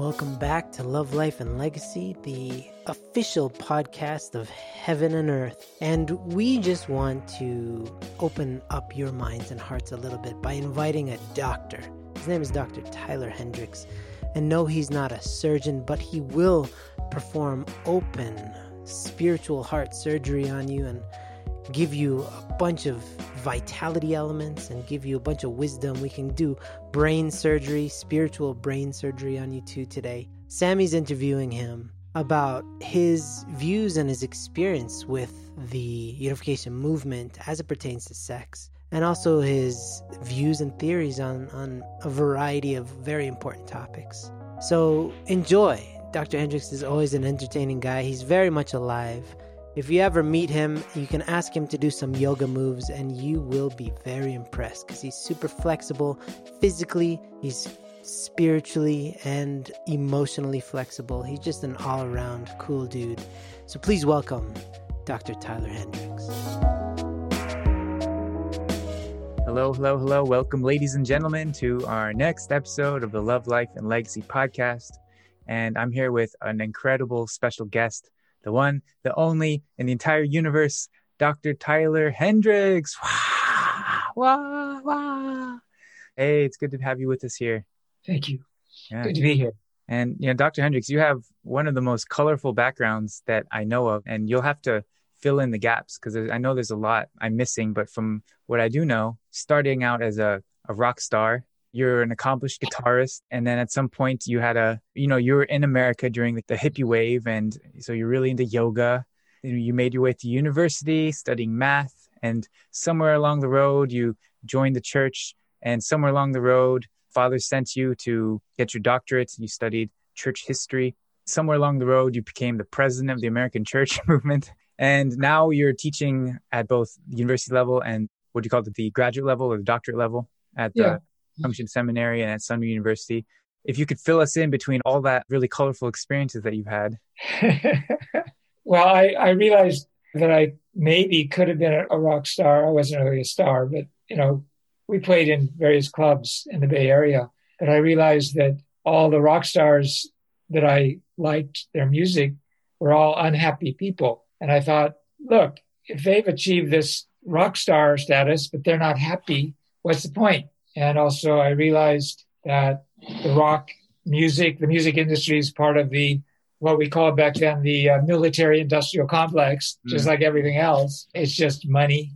[0.00, 5.76] Welcome back to Love, Life, and Legacy, the official podcast of heaven and earth.
[5.82, 7.86] And we just want to
[8.18, 11.82] open up your minds and hearts a little bit by inviting a doctor.
[12.16, 12.80] His name is Dr.
[12.80, 13.86] Tyler Hendricks.
[14.34, 16.66] And no, he's not a surgeon, but he will
[17.10, 18.54] perform open
[18.84, 21.02] spiritual heart surgery on you and
[21.72, 23.04] give you a bunch of
[23.40, 26.00] vitality elements and give you a bunch of wisdom.
[26.00, 26.56] We can do
[26.92, 30.28] brain surgery, spiritual brain surgery on you too today.
[30.48, 35.32] Sammy's interviewing him about his views and his experience with
[35.70, 41.48] the unification movement as it pertains to sex, and also his views and theories on,
[41.50, 44.30] on a variety of very important topics.
[44.60, 45.86] So enjoy.
[46.12, 46.38] Dr.
[46.38, 48.02] Hendricks is always an entertaining guy.
[48.02, 49.24] He's very much alive.
[49.80, 53.16] If you ever meet him, you can ask him to do some yoga moves and
[53.16, 56.20] you will be very impressed because he's super flexible
[56.60, 57.66] physically, he's
[58.02, 61.22] spiritually and emotionally flexible.
[61.22, 63.22] He's just an all around cool dude.
[63.64, 64.52] So please welcome
[65.06, 65.32] Dr.
[65.32, 66.26] Tyler Hendricks.
[69.46, 70.24] Hello, hello, hello.
[70.24, 74.90] Welcome, ladies and gentlemen, to our next episode of the Love, Life, and Legacy podcast.
[75.46, 78.10] And I'm here with an incredible special guest
[78.42, 80.88] the one, the only in the entire universe,
[81.18, 81.54] Dr.
[81.54, 82.96] Tyler Hendricks.
[84.16, 85.58] Wah, wah, wah.
[86.16, 87.64] Hey, it's good to have you with us here.
[88.06, 88.40] Thank you.
[88.90, 89.04] Yeah.
[89.04, 89.52] Good to be here.
[89.88, 90.62] And you know, Dr.
[90.62, 94.42] Hendricks, you have one of the most colorful backgrounds that I know of, and you'll
[94.42, 94.84] have to
[95.20, 97.72] fill in the gaps because I know there's a lot I'm missing.
[97.72, 102.10] But from what I do know, starting out as a, a rock star you're an
[102.10, 105.64] accomplished guitarist and then at some point you had a you know you were in
[105.64, 109.04] america during the, the hippie wave and so you're really into yoga
[109.42, 114.76] you made your way to university studying math and somewhere along the road you joined
[114.76, 119.48] the church and somewhere along the road father sent you to get your doctorate you
[119.48, 120.94] studied church history.
[121.26, 125.50] Somewhere along the road you became the president of the american church movement and now
[125.50, 129.46] you're teaching at both university level and what do you call it the graduate level
[129.46, 131.02] or the doctorate level at uh, the
[131.32, 131.42] Mm-hmm.
[131.42, 131.46] yeah.
[131.46, 133.26] Junction Seminary and at Sun Moon University.
[133.64, 136.98] If you could fill us in between all that really colorful experiences that you've had.
[138.64, 142.66] well, I, I realized that I maybe could have been a rock star.
[142.66, 144.44] I wasn't really a star, but you know,
[144.88, 147.30] we played in various clubs in the Bay Area.
[147.58, 150.10] But I realized that all the rock stars
[150.48, 152.34] that I liked their music
[152.80, 154.24] were all unhappy people.
[154.40, 159.54] And I thought, look, if they've achieved this rock star status, but they're not happy,
[159.82, 160.46] what's the point?
[160.76, 162.84] And also, I realized that
[163.22, 163.70] the rock
[164.06, 166.20] music, the music industry is part of the
[166.58, 169.90] what we called back then the uh, military industrial complex, mm.
[169.90, 171.08] just like everything else.
[171.14, 172.12] It's just money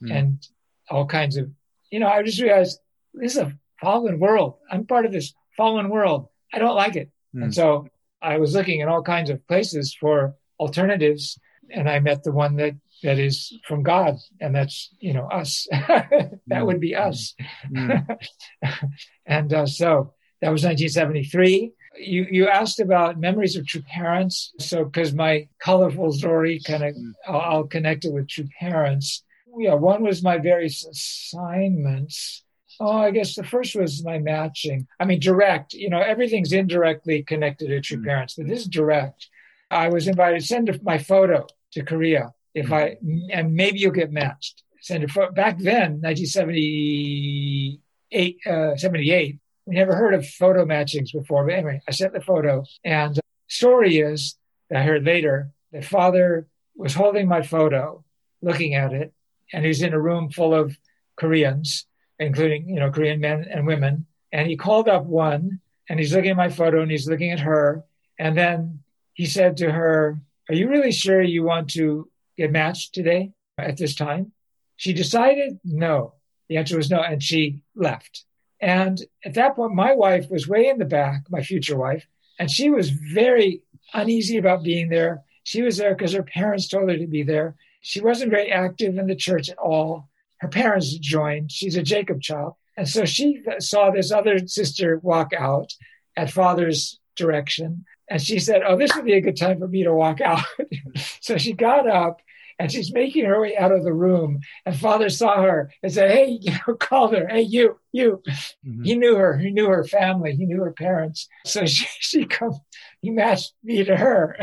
[0.00, 0.16] mm.
[0.16, 0.46] and
[0.88, 1.50] all kinds of,
[1.90, 2.78] you know, I just realized
[3.12, 4.54] this is a fallen world.
[4.70, 6.28] I'm part of this fallen world.
[6.52, 7.10] I don't like it.
[7.34, 7.44] Mm.
[7.44, 7.88] And so
[8.22, 11.38] I was looking in all kinds of places for alternatives
[11.70, 15.66] and I met the one that that is from God, and that's you know us.
[15.70, 16.66] that mm.
[16.66, 17.34] would be us.
[17.70, 18.18] Mm.
[19.26, 21.72] and uh, so that was 1973.
[22.00, 26.94] You you asked about memories of true parents, so because my colorful story kind of
[26.94, 27.12] mm.
[27.26, 29.24] I'll, I'll, connect it with true parents.
[29.56, 32.44] Yeah, one was my various assignments.
[32.80, 34.86] Oh, I guess the first was my matching.
[35.00, 35.72] I mean, direct.
[35.72, 38.06] You know, everything's indirectly connected to true mm.
[38.06, 39.28] parents, but this is direct.
[39.70, 42.96] I was invited to send my photo to Korea if I
[43.30, 44.62] and maybe you'll get matched.
[44.90, 49.38] It for, back then, 1978, uh, 78.
[49.66, 52.64] We never heard of photo matchings before, but anyway, I sent the photo.
[52.84, 54.36] And story is
[54.70, 58.02] that I heard later that father was holding my photo,
[58.40, 59.12] looking at it,
[59.52, 60.78] and he's in a room full of
[61.16, 61.84] Koreans,
[62.18, 64.06] including you know Korean men and women.
[64.32, 67.40] And he called up one, and he's looking at my photo, and he's looking at
[67.40, 67.84] her,
[68.18, 68.80] and then
[69.12, 73.76] he said to her, "Are you really sure you want to get matched today at
[73.76, 74.32] this time?
[74.76, 76.14] She decided no.
[76.48, 78.24] The answer was no, and she left.
[78.60, 82.06] And at that point, my wife was way in the back, my future wife,
[82.38, 85.22] and she was very uneasy about being there.
[85.44, 87.56] She was there because her parents told her to be there.
[87.80, 90.08] She wasn't very active in the church at all.
[90.38, 91.52] Her parents joined.
[91.52, 92.54] She's a Jacob child.
[92.76, 95.72] And so she saw this other sister walk out
[96.16, 97.84] at father's direction.
[98.08, 100.44] And she said, Oh, this would be a good time for me to walk out.
[101.20, 102.20] so she got up
[102.58, 104.40] and she's making her way out of the room.
[104.66, 108.22] And father saw her and said, Hey, you know, called her, Hey, you, you.
[108.66, 108.84] Mm-hmm.
[108.84, 109.38] He knew her.
[109.38, 110.34] He knew her family.
[110.34, 111.28] He knew her parents.
[111.44, 112.58] So she, she come,
[113.00, 114.36] he matched me to her.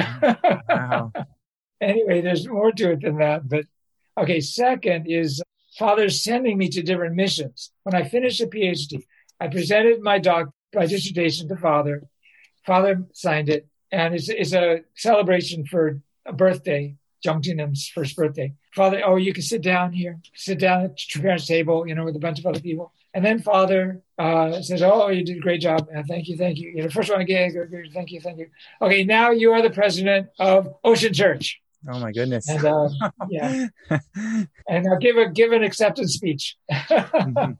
[0.69, 1.11] Wow.
[1.81, 3.47] anyway, there's more to it than that.
[3.47, 3.65] But
[4.17, 5.41] okay, second is
[5.77, 7.71] father sending me to different missions.
[7.83, 9.03] When I finished a PhD,
[9.39, 12.03] I presented my doc, my dissertation to father.
[12.65, 18.53] Father signed it, and it's, it's a celebration for a birthday, Jung Jinam's first birthday.
[18.73, 22.05] Father, oh, you can sit down here, sit down at your parents' table, you know,
[22.05, 22.93] with a bunch of other people.
[23.13, 25.87] And then Father uh, says, "Oh, you did a great job.
[25.95, 26.69] Uh, thank you, thank you.
[26.69, 27.51] You know, first one again.
[27.93, 28.47] Thank you, thank you.
[28.81, 32.49] Okay, now you are the president of Ocean Church." Oh my goodness!
[32.49, 32.89] And uh,
[33.29, 33.67] yeah,
[34.67, 36.55] and now give a give an acceptance speech.
[36.71, 37.51] mm-hmm.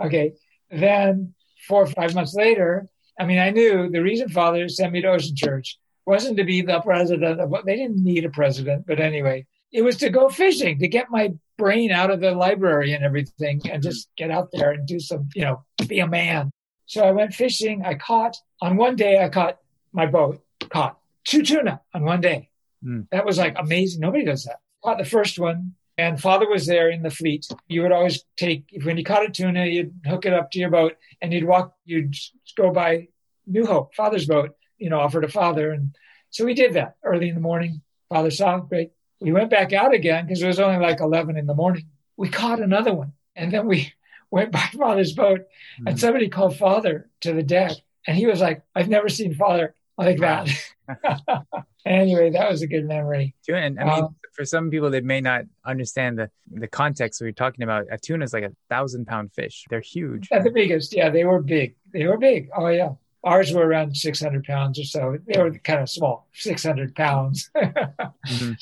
[0.04, 0.34] Okay,
[0.70, 1.34] then
[1.66, 2.88] four or five months later,
[3.18, 6.62] I mean, I knew the reason Father sent me to Ocean Church wasn't to be
[6.62, 10.28] the president of what they didn't need a president, but anyway, it was to go
[10.28, 14.48] fishing to get my brain out of the library and everything and just get out
[14.52, 16.50] there and do some, you know, be a man.
[16.86, 17.82] So I went fishing.
[17.84, 19.58] I caught on one day, I caught
[19.92, 22.50] my boat, caught two tuna on one day.
[22.84, 23.08] Mm.
[23.10, 24.00] That was like amazing.
[24.00, 24.60] Nobody does that.
[24.84, 27.46] Caught the first one and father was there in the fleet.
[27.68, 30.70] You would always take, when you caught a tuna, you'd hook it up to your
[30.70, 32.14] boat and you'd walk, you'd
[32.56, 33.08] go by
[33.46, 35.70] New Hope, father's boat, you know, offer to father.
[35.70, 35.96] And
[36.30, 37.82] so we did that early in the morning.
[38.08, 41.46] Father saw, great, we went back out again because it was only like 11 in
[41.46, 41.86] the morning.
[42.16, 43.12] We caught another one.
[43.34, 43.92] And then we
[44.30, 45.88] went by father's boat mm-hmm.
[45.88, 47.72] and somebody called father to the deck.
[48.06, 50.50] And he was like, I've never seen father like that.
[51.86, 53.34] anyway, that was a good memory.
[53.48, 57.32] And I mean, um, for some people, they may not understand the, the context we're
[57.32, 57.86] talking about.
[57.90, 59.64] A tuna is like a thousand pound fish.
[59.70, 60.28] They're huge.
[60.32, 60.94] At the biggest.
[60.94, 61.76] Yeah, they were big.
[61.92, 62.50] They were big.
[62.54, 62.90] Oh, yeah.
[63.24, 65.18] Ours were around 600 pounds or so.
[65.26, 67.50] They were kind of small, 600 pounds.
[67.56, 68.52] mm-hmm.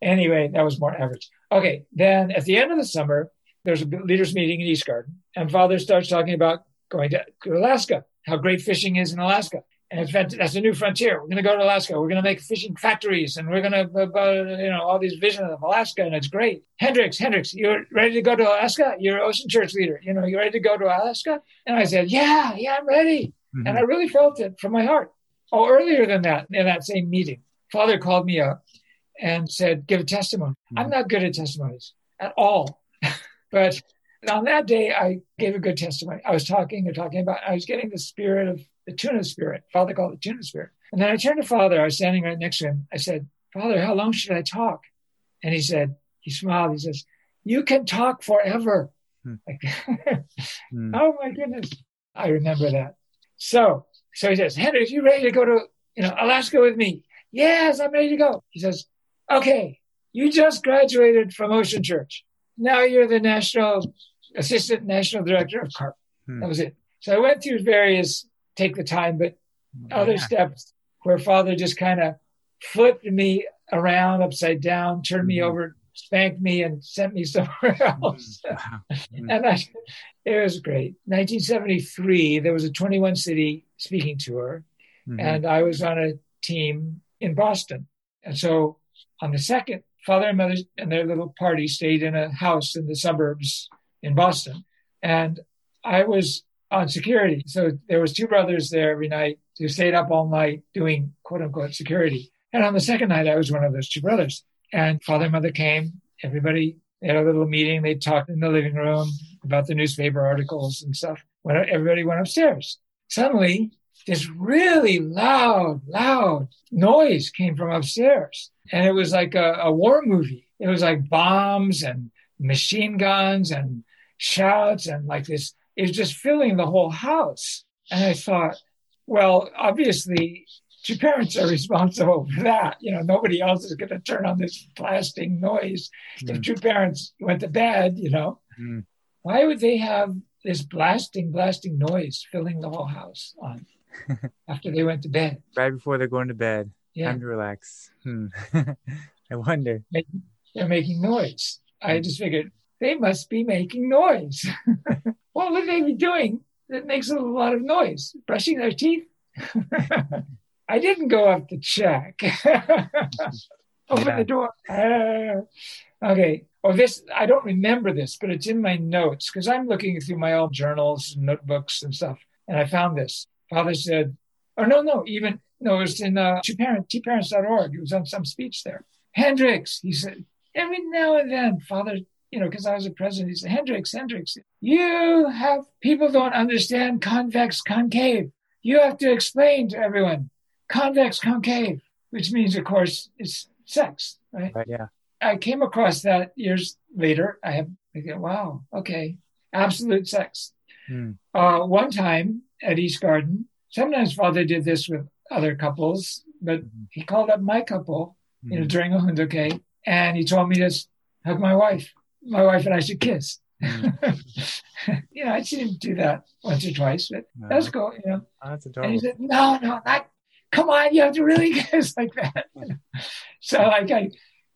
[0.00, 1.28] Anyway, that was more average.
[1.50, 3.30] Okay, then at the end of the summer,
[3.64, 7.52] there's a leaders meeting in East Garden, and Father starts talking about going to, to
[7.52, 9.62] Alaska, how great fishing is in Alaska.
[9.90, 11.20] And that's a new frontier.
[11.20, 11.92] We're going to go to Alaska.
[11.92, 15.50] We're going to make fishing factories, and we're going to, you know, all these visions
[15.52, 16.62] of Alaska, and it's great.
[16.78, 18.94] Hendricks, Hendricks, you're ready to go to Alaska?
[18.98, 20.00] You're an Ocean Church leader.
[20.02, 21.42] You know, you're ready to go to Alaska?
[21.66, 23.34] And I said, Yeah, yeah, I'm ready.
[23.54, 23.66] Mm-hmm.
[23.66, 25.12] And I really felt it from my heart.
[25.52, 28.64] Oh, earlier than that, in that same meeting, Father called me up
[29.20, 30.52] and said, give a testimony.
[30.52, 30.78] Mm-hmm.
[30.78, 32.80] I'm not good at testimonies at all.
[33.50, 33.80] but
[34.30, 36.22] on that day, I gave a good testimony.
[36.24, 39.64] I was talking and talking about, I was getting the spirit of the tuna spirit.
[39.72, 40.70] Father called it tuna spirit.
[40.92, 41.80] And then I turned to Father.
[41.80, 42.86] I was standing right next to him.
[42.92, 44.82] I said, Father, how long should I talk?
[45.42, 46.72] And he said, he smiled.
[46.72, 47.04] He says,
[47.44, 48.90] you can talk forever.
[49.24, 49.34] Hmm.
[49.46, 49.60] Like,
[50.70, 50.94] hmm.
[50.94, 51.70] oh my goodness.
[52.14, 52.96] I remember that.
[53.44, 55.62] So, so he says, Henry, are you ready to go to,
[55.96, 57.02] you know, Alaska with me?
[57.32, 58.44] Yes, I'm ready to go.
[58.50, 58.86] He says,
[59.28, 59.80] okay,
[60.12, 62.24] you just graduated from Ocean Church.
[62.56, 63.92] Now you're the national
[64.36, 65.94] assistant national director of CARP.
[66.26, 66.38] Hmm.
[66.38, 66.76] That was it.
[67.00, 69.36] So I went through various take the time, but
[69.88, 69.96] yeah.
[69.96, 70.72] other steps
[71.02, 72.14] where Father just kind of
[72.62, 75.26] flipped me around upside down, turned mm-hmm.
[75.26, 78.40] me over, spanked me, and sent me somewhere else.
[78.44, 79.30] Mm-hmm.
[79.30, 79.64] and I,
[80.24, 80.94] it was great.
[81.06, 84.64] 1973, there was a 21 city speaking tour,
[85.08, 85.20] mm-hmm.
[85.20, 86.12] and I was on a
[86.42, 87.86] team in Boston.
[88.24, 88.78] And so
[89.20, 92.86] on the second, father and mother and their little party stayed in a house in
[92.86, 93.68] the suburbs
[94.02, 94.64] in Boston.
[95.02, 95.40] And
[95.84, 97.44] I was on security.
[97.46, 101.42] So there was two brothers there every night who stayed up all night doing quote
[101.42, 102.32] unquote security.
[102.52, 104.44] And on the second night, I was one of those two brothers.
[104.72, 106.00] And father and mother came.
[106.22, 107.82] Everybody had a little meeting.
[107.82, 109.10] They talked in the living room
[109.44, 111.20] about the newspaper articles and stuff.
[111.42, 113.72] When everybody went upstairs, suddenly
[114.06, 118.50] this really loud, loud noise came from upstairs.
[118.70, 120.48] And it was like a, a war movie.
[120.58, 123.84] It was like bombs and machine guns and
[124.16, 125.54] shouts and like this.
[125.76, 127.64] It was just filling the whole house.
[127.90, 128.56] And I thought,
[129.06, 130.46] well, obviously,
[130.82, 132.76] two parents are responsible for that.
[132.80, 135.90] You know, nobody else is going to turn on this blasting noise.
[136.22, 136.36] Mm.
[136.36, 138.84] If two parents went to bed, you know, mm.
[139.22, 143.66] why would they have this blasting, blasting noise filling the whole house on?
[144.48, 145.42] after they went to bed.
[145.56, 146.70] Right before they're going to bed.
[146.94, 147.10] Yeah.
[147.10, 147.90] Time to relax.
[148.02, 148.26] Hmm.
[149.30, 149.82] I wonder.
[150.54, 151.60] They're making noise.
[151.80, 154.46] I just figured they must be making noise.
[155.32, 158.14] what would they be doing that makes a lot of noise?
[158.26, 159.04] Brushing their teeth?
[160.72, 162.18] I didn't go up to check.
[163.90, 164.16] Open yeah.
[164.16, 164.48] the door.
[164.66, 165.42] Uh,
[166.10, 166.46] okay.
[166.64, 170.16] Oh, this, I don't remember this, but it's in my notes because I'm looking through
[170.16, 172.20] my old journals and notebooks and stuff.
[172.48, 174.16] And I found this father said,
[174.56, 177.74] or no, no, even, no, it was in uh, two-parent, tparents.org.
[177.74, 178.86] It was on some speech there.
[179.12, 180.24] Hendricks, he said,
[180.54, 181.98] every now and then, father,
[182.30, 186.32] you know, because I was a president, he said, Hendricks, Hendricks, you have, people don't
[186.32, 188.30] understand convex concave.
[188.62, 190.30] You have to explain to everyone
[190.72, 194.54] convex concave, which means, of course, it's sex, right?
[194.54, 194.86] Right, yeah.
[195.20, 197.38] I came across that years later.
[197.44, 199.18] I have, I go, wow, okay,
[199.52, 200.52] absolute sex.
[200.88, 201.12] Hmm.
[201.32, 206.84] Uh, one time, at East Garden, sometimes father did this with other couples, but mm-hmm.
[206.90, 208.68] he called up my couple, you know, mm-hmm.
[208.68, 210.70] during a Hoondokhae, and he told me to
[211.24, 211.92] hug my wife.
[212.22, 213.40] My wife and I should kiss.
[213.62, 214.92] Mm-hmm.
[215.10, 217.48] you know, I seen him do that once or twice, but no.
[217.48, 218.22] that's cool, you know.
[218.42, 218.92] Oh, that's adorable.
[218.92, 220.06] And he said, No, no, not
[220.52, 222.46] come on, you have to really kiss like that.
[223.40, 224.10] so like I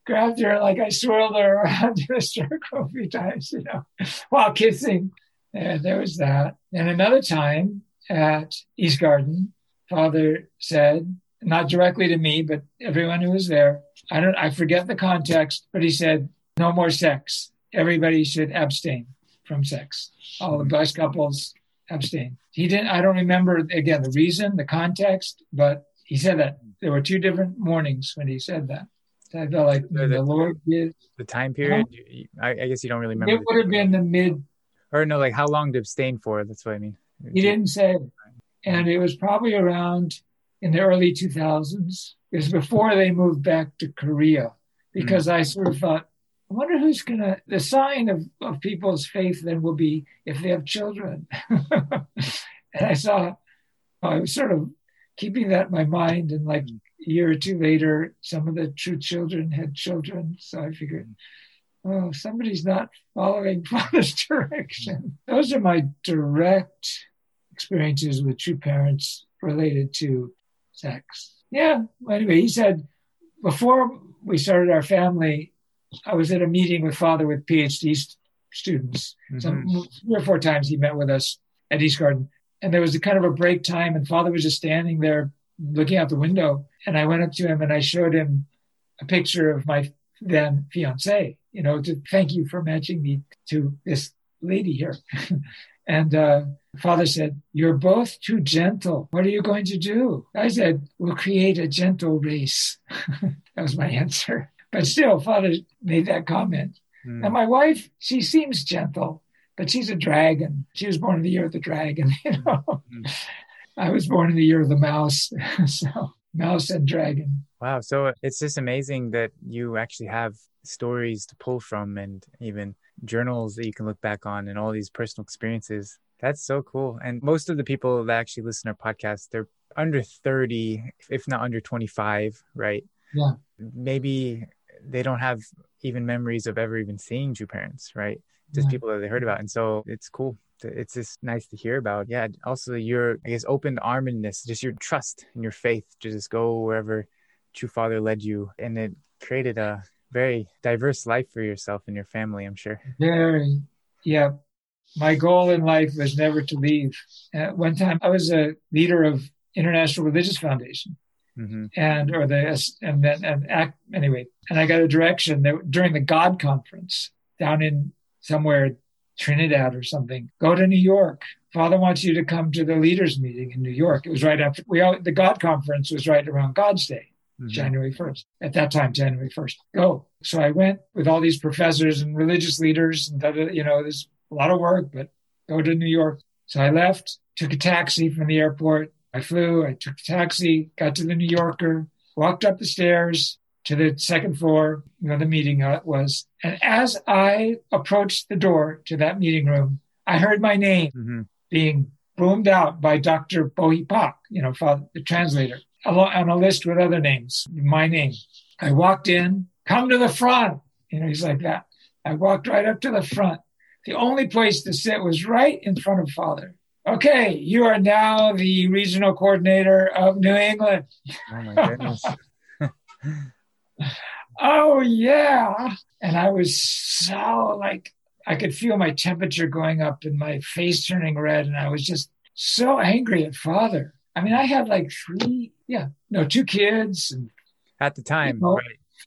[0.06, 3.82] grabbed her, like I swirled her around in a circle a few times, you know,
[4.30, 5.10] while kissing.
[5.52, 6.56] And there was that.
[6.72, 9.52] And another time at East Garden,
[9.88, 13.80] Father said, not directly to me, but everyone who was there.
[14.10, 17.50] I don't I forget the context, but he said, no more sex.
[17.72, 19.06] Everybody should abstain
[19.44, 20.12] from sex.
[20.40, 21.54] All the blessed couples
[21.90, 22.38] abstain.
[22.50, 26.92] He didn't I don't remember again the reason, the context, but he said that there
[26.92, 28.86] were two different mornings when he said that.
[29.34, 31.86] I felt like the, the Lord did the time period.
[32.40, 33.34] I, I, guess you don't really remember.
[33.34, 34.42] It would have been the mid,
[34.92, 36.44] or no, like how long to abstain for?
[36.44, 36.96] That's what I mean.
[37.32, 37.96] He didn't say,
[38.64, 40.20] and it was probably around
[40.62, 42.12] in the early 2000s.
[42.32, 44.52] It was before they moved back to Korea,
[44.92, 45.36] because mm-hmm.
[45.36, 46.08] I sort of thought,
[46.50, 47.38] I wonder who's gonna.
[47.46, 51.26] The sign of of people's faith then will be if they have children.
[51.50, 52.06] and
[52.74, 53.34] I saw,
[54.02, 54.70] I was sort of
[55.16, 56.30] keeping that in my mind.
[56.30, 60.36] And like a year or two later, some of the true children had children.
[60.38, 61.14] So I figured,
[61.84, 65.18] oh, somebody's not following Father's direction.
[65.26, 67.06] Those are my direct
[67.52, 70.32] experiences with true parents related to
[70.72, 71.34] sex.
[71.50, 71.84] Yeah.
[72.10, 72.86] Anyway, he said
[73.42, 75.52] before we started our family,
[76.04, 77.96] I was at a meeting with Father with PhD
[78.56, 79.14] students.
[79.30, 79.40] Mm-hmm.
[79.40, 81.38] Some three or four times he met with us
[81.70, 82.28] at East Garden.
[82.62, 85.30] And there was a kind of a break time and father was just standing there
[85.58, 86.66] looking out the window.
[86.86, 88.46] And i went up to him and i showed him
[89.00, 93.76] a picture of my then fiance you know to thank you for matching me to
[93.84, 94.96] this lady here.
[95.88, 96.46] And uh,
[96.78, 99.06] father said you're both too gentle.
[99.12, 100.26] What are you going to do?
[100.34, 102.78] I said we'll create a gentle race.
[103.54, 105.52] That was my answer but still father
[105.82, 107.24] made that comment mm.
[107.24, 109.22] and my wife she seems gentle
[109.56, 110.66] but she's a dragon.
[110.74, 112.62] She was born in the year of the dragon, you know.
[112.68, 113.02] Mm-hmm.
[113.78, 115.32] I was born in the year of the mouse.
[115.66, 115.88] so
[116.34, 117.44] mouse and dragon.
[117.60, 117.80] Wow.
[117.80, 123.56] So it's just amazing that you actually have stories to pull from and even journals
[123.56, 125.98] that you can look back on and all these personal experiences.
[126.20, 126.98] That's so cool.
[127.04, 131.28] And most of the people that actually listen to our podcast, they're under 30, if
[131.28, 132.84] not under 25, right?
[133.14, 133.32] Yeah.
[133.58, 134.46] Maybe
[134.88, 135.40] they don't have
[135.82, 138.20] even memories of ever even seeing two parents, right?
[138.54, 138.70] just yeah.
[138.70, 139.40] people that they heard about.
[139.40, 140.36] And so it's cool.
[140.62, 142.08] it's just nice to hear about.
[142.08, 142.28] Yeah.
[142.44, 146.60] Also, your, I guess, open armedness, just your trust and your faith to just go
[146.60, 147.06] wherever
[147.54, 148.50] True Father led you.
[148.58, 152.80] And it created a very diverse life for yourself and your family, I'm sure.
[152.98, 153.60] Very.
[154.04, 154.32] Yeah.
[154.96, 156.96] My goal in life was never to leave.
[157.34, 159.22] At one time, I was a leader of
[159.54, 160.96] International Religious Foundation.
[161.38, 161.66] Mm-hmm.
[161.76, 165.92] and or the and then and act anyway and i got a direction that during
[165.92, 168.76] the god conference down in somewhere
[169.18, 170.30] Trinidad or something.
[170.40, 171.22] Go to New York.
[171.52, 174.06] Father wants you to come to the leaders meeting in New York.
[174.06, 177.48] It was right after we all, the God conference was right around God's Day, mm-hmm.
[177.48, 178.24] January 1st.
[178.42, 179.54] At that time, January 1st.
[179.74, 180.06] Go.
[180.22, 184.34] So I went with all these professors and religious leaders and you know, there's a
[184.34, 185.10] lot of work, but
[185.48, 186.20] go to New York.
[186.46, 188.92] So I left, took a taxi from the airport.
[189.16, 193.38] I flew, I took a taxi, got to the New Yorker, walked up the stairs,
[193.64, 196.26] to the second floor where the meeting was.
[196.42, 201.22] And as I approached the door to that meeting room, I heard my name mm-hmm.
[201.50, 203.44] being boomed out by Dr.
[203.44, 207.86] Bo Hi Pak, you know, father, the translator, on a list with other names, my
[207.88, 208.12] name.
[208.60, 210.60] I walked in, come to the front.
[210.90, 211.64] You know, he's like that.
[212.04, 213.40] I walked right up to the front.
[213.86, 216.54] The only place to sit was right in front of Father.
[216.86, 220.84] Okay, you are now the regional coordinator of New England.
[221.32, 222.04] Oh my goodness.
[224.40, 225.74] oh yeah.
[226.00, 227.92] And i was so like
[228.26, 231.84] i could feel my temperature going up and my face turning red and i was
[231.84, 233.94] just so angry at father.
[234.14, 237.30] I mean i had like three yeah no two kids and,
[237.80, 238.62] at the time right.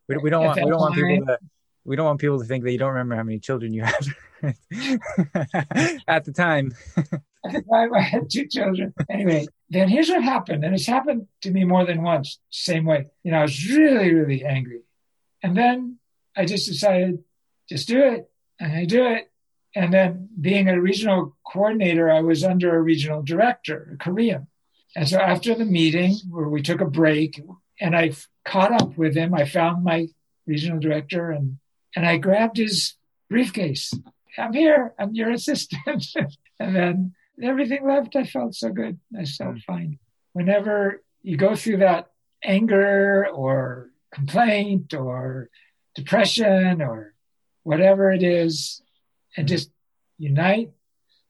[0.08, 1.38] We, we don't want we don't want people to
[1.86, 4.06] we don't want people to think that you don't remember how many children you had
[6.08, 10.64] at the time at the time i had two children anyway then here's what happened,
[10.64, 13.06] and it's happened to me more than once, same way.
[13.24, 14.82] You know, I was really, really angry.
[15.44, 16.00] And then
[16.36, 17.24] I just decided,
[17.68, 18.30] just do it.
[18.60, 19.32] And I do it.
[19.76, 24.48] And then being a regional coordinator, I was under a regional director, a Korean.
[24.96, 27.40] And so after the meeting where we took a break
[27.80, 30.08] and I caught up with him, I found my
[30.48, 31.60] regional director and,
[31.96, 32.96] and I grabbed his
[33.30, 33.94] briefcase.
[34.38, 34.94] I'm here.
[35.00, 36.06] I'm your assistant.
[36.60, 39.00] and then everything left, I felt so good.
[39.18, 39.64] I felt mm.
[39.64, 40.00] fine.
[40.34, 42.12] Whenever you go through that
[42.44, 45.50] anger or complaint or
[45.96, 47.14] depression or
[47.64, 48.82] whatever it is,
[49.38, 49.72] and just
[50.18, 50.72] unite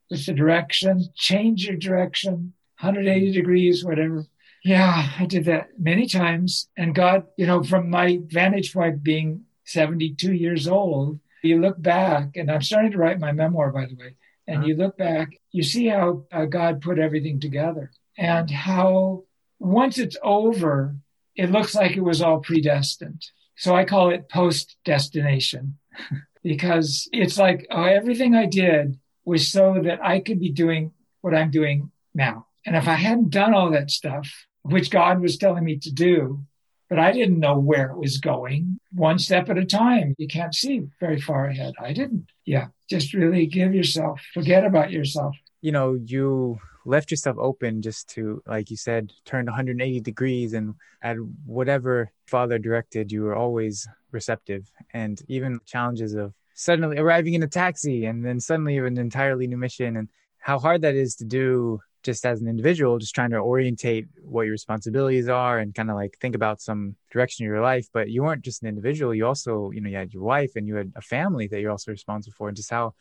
[0.09, 4.25] with the direction, change your direction, 180 degrees, whatever.
[4.63, 6.67] Yeah, I did that many times.
[6.77, 12.35] And God, you know, from my vantage point being 72 years old, you look back,
[12.35, 14.15] and I'm starting to write my memoir, by the way,
[14.47, 14.67] and uh-huh.
[14.67, 19.23] you look back, you see how uh, God put everything together and how
[19.59, 20.95] once it's over,
[21.35, 23.25] it looks like it was all predestined.
[23.55, 25.77] So I call it post destination
[26.43, 30.91] because it's like oh, everything I did was so that I could be doing
[31.21, 32.47] what I'm doing now.
[32.65, 34.29] And if I hadn't done all that stuff,
[34.63, 36.43] which God was telling me to do,
[36.89, 40.15] but I didn't know where it was going, one step at a time.
[40.17, 41.75] You can't see very far ahead.
[41.79, 42.27] I didn't.
[42.45, 45.35] Yeah, just really give yourself, forget about yourself.
[45.61, 50.73] You know, you left yourself open just to, like you said, turn 180 degrees and
[51.03, 54.71] at whatever Father directed, you were always receptive.
[54.91, 59.57] And even challenges of suddenly arriving in a taxi and then suddenly an entirely new
[59.57, 63.37] mission and how hard that is to do just as an individual, just trying to
[63.37, 67.61] orientate what your responsibilities are and kind of like think about some direction of your
[67.61, 67.87] life.
[67.91, 70.67] But you weren't just an individual; you also, you know, you had your wife and
[70.67, 72.93] you had a family that you're also responsible for, and just how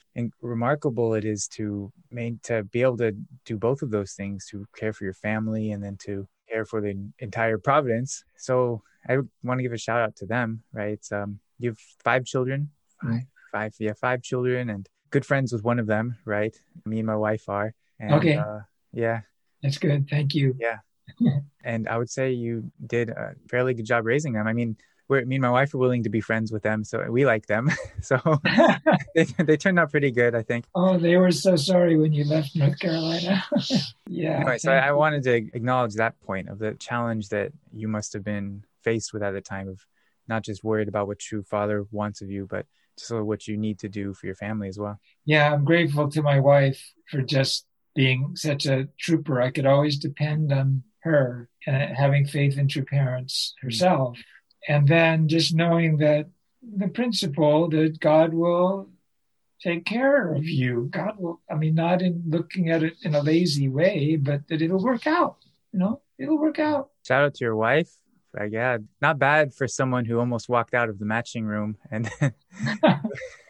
[0.43, 3.12] remarkable it is to main to be able to
[3.45, 6.81] do both of those things: to care for your family and then to care for
[6.81, 8.25] the entire Providence.
[8.37, 10.62] So I want to give a shout out to them.
[10.73, 12.71] Right, um, you have five children,
[13.02, 16.17] five, five, yeah, five children, and good friends with one of them.
[16.25, 17.75] Right, me and my wife are.
[18.00, 18.37] And, okay.
[18.37, 18.61] Uh,
[18.92, 19.21] yeah.
[19.62, 20.09] That's good.
[20.09, 20.57] Thank you.
[20.59, 20.78] Yeah.
[21.64, 24.47] and I would say you did a fairly good job raising them.
[24.47, 24.76] I mean,
[25.09, 27.47] we're, me and my wife are willing to be friends with them, so we like
[27.47, 27.71] them.
[28.02, 28.21] so
[29.14, 30.66] they, they turned out pretty good, I think.
[30.75, 33.42] Oh, they were so sorry when you left North Carolina.
[34.07, 34.37] yeah.
[34.37, 38.12] Anyway, so I, I wanted to acknowledge that point of the challenge that you must
[38.12, 39.80] have been faced with at the time of
[40.28, 42.67] not just worried about what true father wants of you, but
[42.99, 45.00] just what you need to do for your family as well.
[45.25, 47.65] Yeah, I'm grateful to my wife for just
[47.99, 52.84] being such a trooper, I could always depend on her and having faith in true
[52.84, 53.65] parents mm.
[53.65, 54.17] herself.
[54.69, 56.28] And then just knowing that
[56.63, 58.89] the principle that God will
[59.61, 60.47] take care of mm.
[60.47, 60.89] you.
[60.93, 64.63] God will, I mean, not in looking at it in a lazy way, but that
[64.63, 65.39] it'll work out.
[65.73, 66.91] You know, it'll work out.
[67.04, 67.91] Shout out to your wife.
[68.32, 71.76] Like, yeah, not bad for someone who almost walked out of the matching room.
[71.91, 72.08] And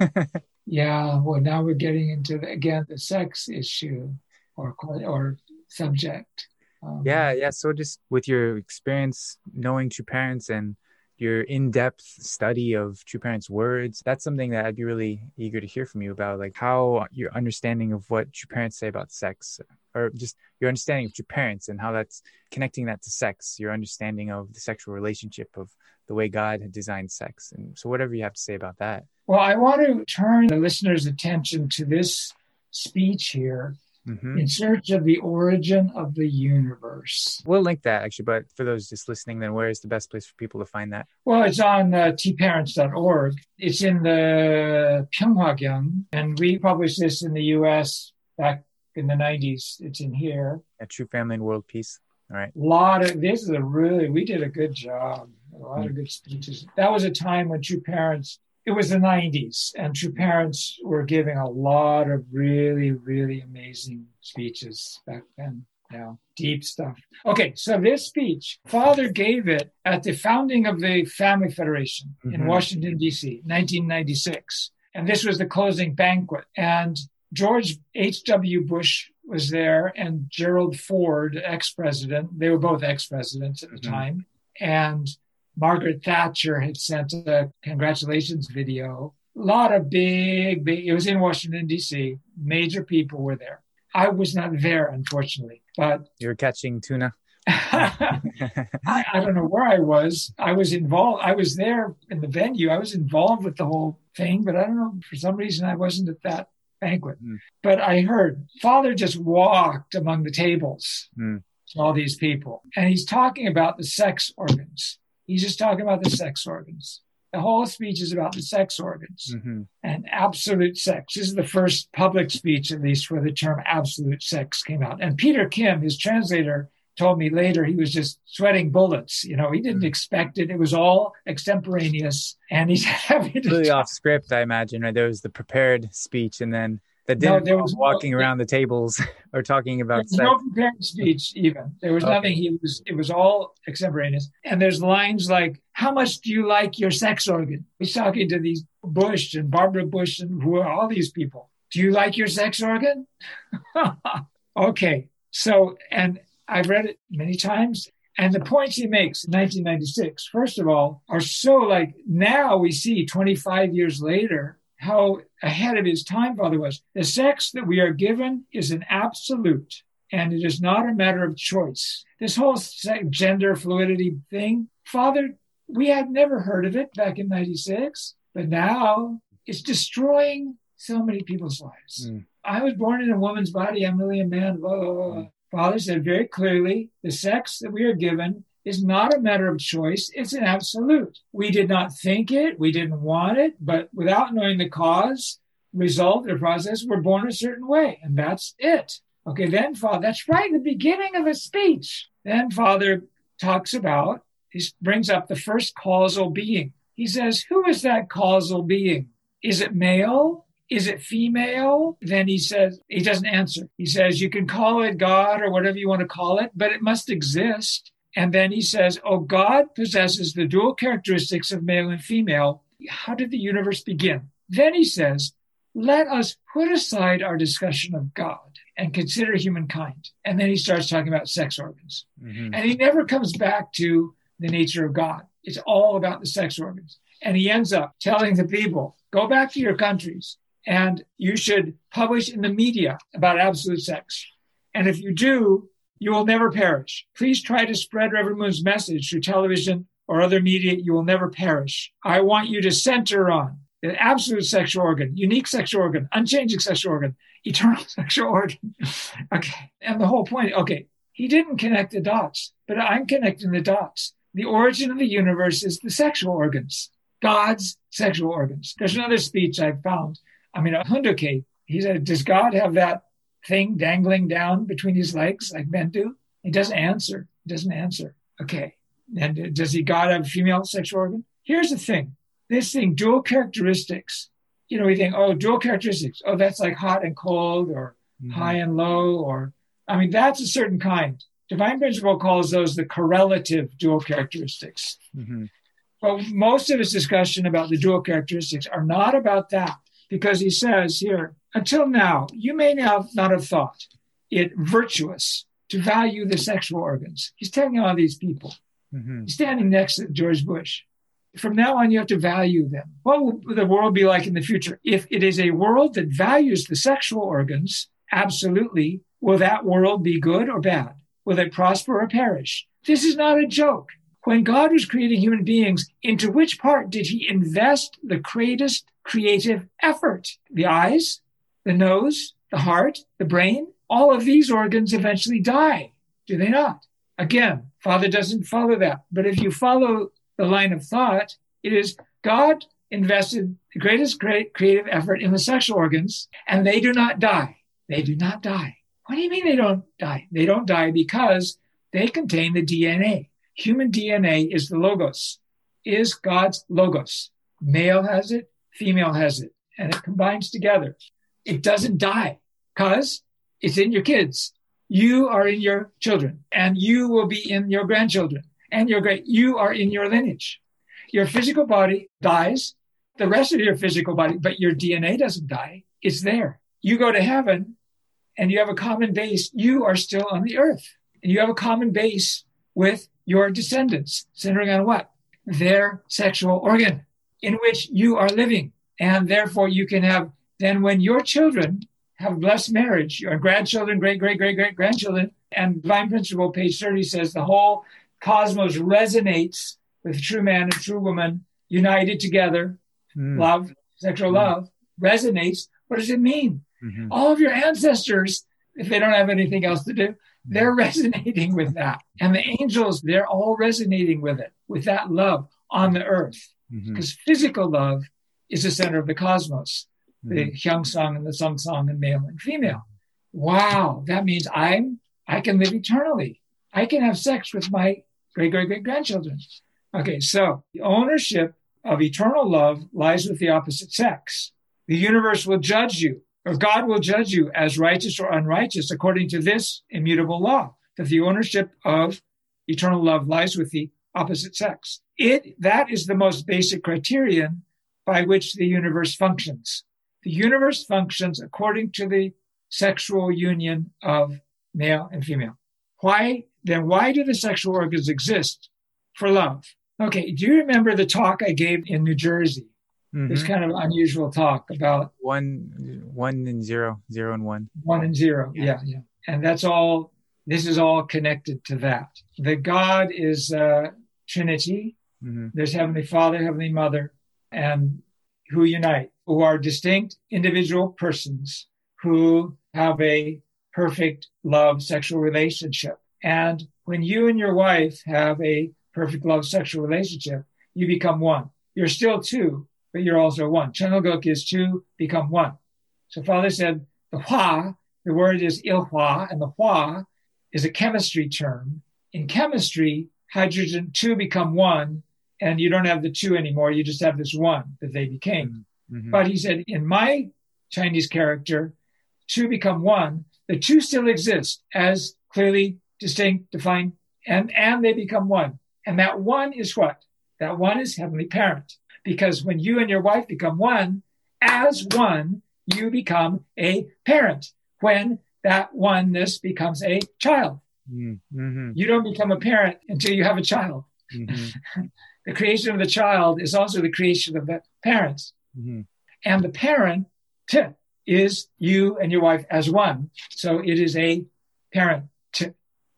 [0.64, 4.14] yeah, well, now we're getting into the, again the sex issue
[4.58, 4.74] or
[5.06, 6.48] or subject.
[6.82, 7.50] Um, yeah, yeah.
[7.50, 10.76] So just with your experience knowing true parents and
[11.18, 15.66] your in-depth study of true parents words that's something that i'd be really eager to
[15.66, 19.60] hear from you about like how your understanding of what true parents say about sex
[19.94, 23.72] or just your understanding of true parents and how that's connecting that to sex your
[23.72, 25.68] understanding of the sexual relationship of
[26.06, 29.04] the way god had designed sex and so whatever you have to say about that
[29.26, 32.32] well i want to turn the listeners attention to this
[32.70, 33.74] speech here
[34.08, 34.38] mm-hmm.
[34.38, 37.42] in search of the origin of the universe.
[37.46, 40.26] We'll link that actually, but for those just listening, then where is the best place
[40.26, 41.06] for people to find that?
[41.24, 43.34] Well, it's on uh, tparents.org.
[43.58, 48.12] It's in the Pyeong Hwa Gyeong, and we published this in the U.S.
[48.36, 49.80] back in the 90s.
[49.80, 50.60] It's in here.
[50.80, 52.00] A True Family and World Peace.
[52.30, 52.52] All right.
[52.54, 55.30] A lot of this is a really we did a good job.
[55.54, 55.88] A lot mm-hmm.
[55.88, 56.66] of good speeches.
[56.76, 58.38] That was a time when True Parents
[58.68, 64.04] it was the 90s, and True Parents were giving a lot of really, really amazing
[64.20, 65.64] speeches back then.
[65.90, 66.98] Yeah, deep stuff.
[67.24, 72.34] Okay, so this speech, Father gave it at the founding of the Family Federation mm-hmm.
[72.34, 74.70] in Washington, D.C., 1996.
[74.94, 76.44] And this was the closing banquet.
[76.54, 76.94] And
[77.32, 78.66] George H.W.
[78.66, 82.38] Bush was there, and Gerald Ford, ex president.
[82.38, 83.90] They were both ex presidents at the mm-hmm.
[83.90, 84.26] time.
[84.60, 85.08] And
[85.58, 89.14] Margaret Thatcher had sent a congratulations video.
[89.36, 92.16] A lot of big, big, it was in Washington, D.C.
[92.40, 93.62] Major people were there.
[93.94, 96.08] I was not there, unfortunately, but.
[96.18, 97.14] You were catching tuna?
[97.48, 100.32] I, I, don't know where I was.
[100.38, 101.22] I was involved.
[101.24, 102.68] I was there in the venue.
[102.68, 104.94] I was involved with the whole thing, but I don't know.
[105.08, 106.48] For some reason, I wasn't at that
[106.80, 107.22] banquet.
[107.22, 107.38] Mm.
[107.62, 111.42] But I heard Father just walked among the tables, mm.
[111.76, 114.98] all these people, and he's talking about the sex organs.
[115.28, 117.02] He's just talking about the sex organs.
[117.32, 119.62] The whole speech is about the sex organs mm-hmm.
[119.82, 121.14] and absolute sex.
[121.14, 125.02] This is the first public speech, at least, where the term absolute sex came out.
[125.02, 129.24] And Peter Kim, his translator, told me later he was just sweating bullets.
[129.24, 129.86] You know, he didn't mm-hmm.
[129.86, 130.50] expect it.
[130.50, 132.36] It was all extemporaneous.
[132.50, 133.50] And he's having to.
[133.50, 134.94] Really off script, I imagine, right?
[134.94, 138.44] There was the prepared speech and then that didn't no, was walking no, around the
[138.44, 139.00] tables
[139.32, 140.22] or talking about sex.
[140.22, 141.72] no prepared speech even.
[141.80, 142.12] There was okay.
[142.12, 142.34] nothing.
[142.34, 144.30] He was it was all extemporaneous.
[144.44, 147.64] And there's lines like how much do you like your sex organ?
[147.78, 151.50] He's talking to these bush and barbara bush and who are all these people.
[151.70, 153.06] Do you like your sex organ?
[154.58, 155.08] Okay.
[155.30, 156.18] So and
[156.48, 157.88] i've read it many times.
[158.20, 162.72] And the points he makes in 1996 first of all are so like now we
[162.72, 166.82] see 25 years later how ahead of his time Father was.
[166.94, 171.24] The sex that we are given is an absolute, and it is not a matter
[171.24, 172.04] of choice.
[172.20, 172.60] This whole
[173.10, 175.36] gender fluidity thing, Father,
[175.68, 181.22] we had never heard of it back in 96, but now it's destroying so many
[181.22, 182.08] people's lives.
[182.08, 182.24] Mm.
[182.44, 183.84] I was born in a woman's body.
[183.84, 184.60] I'm really a man.
[184.60, 185.26] Blah, blah, blah.
[185.50, 189.58] Father said very clearly the sex that we are given is not a matter of
[189.58, 191.18] choice, it's an absolute.
[191.32, 195.38] We did not think it, we didn't want it, but without knowing the cause,
[195.72, 199.00] result, or process, we're born a certain way, and that's it.
[199.26, 202.08] Okay, then Father, that's right, the beginning of a speech.
[202.24, 203.04] Then Father
[203.40, 206.74] talks about, he brings up the first causal being.
[206.94, 209.08] He says, Who is that causal being?
[209.42, 210.46] Is it male?
[210.70, 211.96] Is it female?
[212.02, 213.68] Then he says, he doesn't answer.
[213.78, 216.72] He says, you can call it God or whatever you want to call it, but
[216.72, 217.90] it must exist.
[218.18, 222.64] And then he says, Oh, God possesses the dual characteristics of male and female.
[222.88, 224.30] How did the universe begin?
[224.48, 225.34] Then he says,
[225.72, 230.10] Let us put aside our discussion of God and consider humankind.
[230.24, 232.06] And then he starts talking about sex organs.
[232.20, 232.54] Mm-hmm.
[232.54, 235.22] And he never comes back to the nature of God.
[235.44, 236.98] It's all about the sex organs.
[237.22, 241.78] And he ends up telling the people, Go back to your countries and you should
[241.94, 244.26] publish in the media about absolute sex.
[244.74, 247.06] And if you do, you will never perish.
[247.16, 250.74] Please try to spread Reverend Moon's message through television or other media.
[250.74, 251.92] You will never perish.
[252.04, 256.92] I want you to center on the absolute sexual organ, unique sexual organ, unchanging sexual
[256.92, 258.74] organ, eternal sexual organ.
[259.34, 259.70] okay.
[259.80, 264.14] And the whole point, okay, he didn't connect the dots, but I'm connecting the dots.
[264.34, 268.74] The origin of the universe is the sexual organs, God's sexual organs.
[268.78, 270.20] There's another speech I found.
[270.54, 273.02] I mean, Hoondokhae, he said, Does God have that
[273.48, 276.16] thing dangling down between his legs like men do?
[276.42, 277.26] He doesn't answer.
[277.44, 278.14] He doesn't answer.
[278.40, 278.76] Okay.
[279.18, 281.24] And does he God have a female sexual organ?
[281.42, 282.16] Here's the thing.
[282.48, 284.30] This thing, dual characteristics.
[284.68, 286.20] You know, we think, oh, dual characteristics.
[286.24, 288.32] Oh, that's like hot and cold or mm-hmm.
[288.32, 289.52] high and low or,
[289.88, 291.22] I mean, that's a certain kind.
[291.48, 294.98] Divine principle calls those the correlative dual characteristics.
[295.16, 295.46] Mm-hmm.
[296.02, 300.50] But most of his discussion about the dual characteristics are not about that because he
[300.50, 303.86] says here, until now, you may now not have thought
[304.30, 307.32] it virtuous to value the sexual organs.
[307.36, 308.54] He's telling all these people.
[308.94, 309.24] Mm-hmm.
[309.24, 310.82] He's standing next to George Bush.
[311.36, 312.94] From now on, you have to value them.
[313.02, 314.80] What will the world be like in the future?
[314.82, 320.20] If it is a world that values the sexual organs, absolutely, will that world be
[320.20, 320.94] good or bad?
[321.24, 322.66] Will it prosper or perish?
[322.86, 323.90] This is not a joke.
[324.24, 329.66] When God was creating human beings, into which part did he invest the greatest creative
[329.82, 330.28] effort?
[330.50, 331.20] The eyes,
[331.64, 335.92] the nose, the heart, the brain, all of these organs eventually die,
[336.26, 336.84] do they not?
[337.16, 339.04] Again, Father doesn't follow that.
[339.10, 344.54] But if you follow the line of thought, it is God invested the greatest great
[344.54, 347.56] creative effort in the sexual organs, and they do not die.
[347.88, 348.76] They do not die.
[349.06, 350.28] What do you mean they don't die?
[350.30, 351.58] They don't die because
[351.92, 353.28] they contain the DNA.
[353.54, 355.38] Human DNA is the logos,
[355.84, 357.30] is God's logos.
[357.60, 360.96] Male has it, female has it, and it combines together.
[361.44, 362.38] It doesn't die
[362.74, 363.22] because
[363.60, 364.52] it's in your kids.
[364.88, 369.26] You are in your children, and you will be in your grandchildren, and your great.
[369.26, 370.60] You are in your lineage.
[371.10, 372.74] Your physical body dies,
[373.18, 375.84] the rest of your physical body, but your DNA doesn't die.
[376.00, 376.60] It's there.
[376.80, 377.76] You go to heaven,
[378.38, 379.50] and you have a common base.
[379.52, 380.86] You are still on the earth,
[381.22, 385.10] and you have a common base with your descendants, centering on what?
[385.44, 387.04] Their sexual organ
[387.42, 388.72] in which you are living.
[389.00, 391.82] And therefore, you can have, then when your children
[392.14, 397.02] have blessed marriage, your grandchildren, great, great, great, great grandchildren, and Divine Principle, page 30
[397.04, 397.84] says the whole
[398.20, 402.78] cosmos resonates with true man and true woman united together.
[403.16, 403.38] Mm.
[403.38, 404.34] Love, sexual mm.
[404.34, 404.70] love
[405.00, 405.68] resonates.
[405.86, 406.64] What does it mean?
[406.82, 407.08] Mm-hmm.
[407.10, 411.74] All of your ancestors, if they don't have anything else to do, they're resonating with
[411.74, 412.00] that.
[412.20, 416.52] And the angels, they're all resonating with it, with that love on the earth.
[416.72, 416.94] Mm-hmm.
[416.94, 418.04] Because physical love
[418.50, 419.86] is the center of the cosmos,
[420.24, 420.36] mm-hmm.
[420.36, 422.82] the Hyung Sang and the Sung Sang and male and female.
[423.32, 426.40] Wow, that means I'm I can live eternally.
[426.72, 428.02] I can have sex with my
[428.34, 429.38] great great great grandchildren.
[429.94, 431.54] Okay, so the ownership
[431.84, 434.52] of eternal love lies with the opposite sex.
[434.86, 439.28] The universe will judge you or God will judge you as righteous or unrighteous according
[439.30, 442.22] to this immutable law, that the ownership of
[442.66, 445.00] eternal love lies with the opposite sex.
[445.16, 447.62] It, that is the most basic criterion
[448.06, 449.84] by which the universe functions.
[450.22, 452.32] The universe functions according to the
[452.70, 454.40] sexual union of
[454.74, 455.58] male and female.
[456.00, 458.70] Why, then why do the sexual organs exist?
[459.14, 459.64] For love.
[460.00, 460.30] Okay.
[460.30, 462.68] Do you remember the talk I gave in New Jersey?
[463.14, 463.28] Mm-hmm.
[463.28, 467.68] This kind of unusual talk about one, one and zero, zero and one.
[467.82, 468.52] One and zero.
[468.54, 468.64] Yeah.
[468.64, 468.78] Yeah.
[468.84, 468.98] yeah.
[469.26, 470.12] And that's all,
[470.48, 472.08] this is all connected to that.
[472.38, 473.88] The God is uh,
[474.26, 474.96] Trinity.
[475.22, 475.48] Mm-hmm.
[475.52, 477.12] There's Heavenly Father, Heavenly Mother,
[477.52, 478.02] and
[478.48, 481.68] who unite, who are distinct individual persons
[482.02, 483.42] who have a
[483.74, 485.98] perfect love sexual relationship.
[486.24, 491.50] And when you and your wife have a perfect love sexual relationship, you become one.
[491.74, 493.72] You're still two, but you're also one.
[493.72, 495.58] Cheon Il Guk is two, become one.
[496.08, 500.06] So Father said the hua, the word is ilhua, and the hua
[500.52, 501.82] is a chemistry term.
[502.12, 505.02] In chemistry, hydrogen two become one,
[505.40, 506.70] and you don't have the two anymore.
[506.70, 508.64] You just have this one that they became.
[508.90, 509.10] Mm-hmm.
[509.10, 510.28] But he said, in my
[510.70, 511.74] Chinese character,
[512.26, 513.24] two become one.
[513.48, 516.92] The two still exist as clearly distinct, defined,
[517.26, 518.58] and, and they become one.
[518.86, 520.02] And that one is what?
[520.40, 521.74] That one is Heavenly Parent.
[522.04, 524.02] Because when you and your wife become one,
[524.40, 527.50] as one, you become a parent.
[527.80, 530.60] When that oneness becomes a child.
[530.92, 531.72] Mm-hmm.
[531.74, 533.84] You don't become a parent until you have a child.
[534.14, 534.82] Mm-hmm.
[535.26, 538.32] the creation of the child is also the creation of the parents.
[538.58, 538.82] Mm-hmm.
[539.24, 540.06] And the parent
[541.06, 543.10] is you and your wife as one.
[543.30, 544.24] So it is a
[544.72, 545.04] parent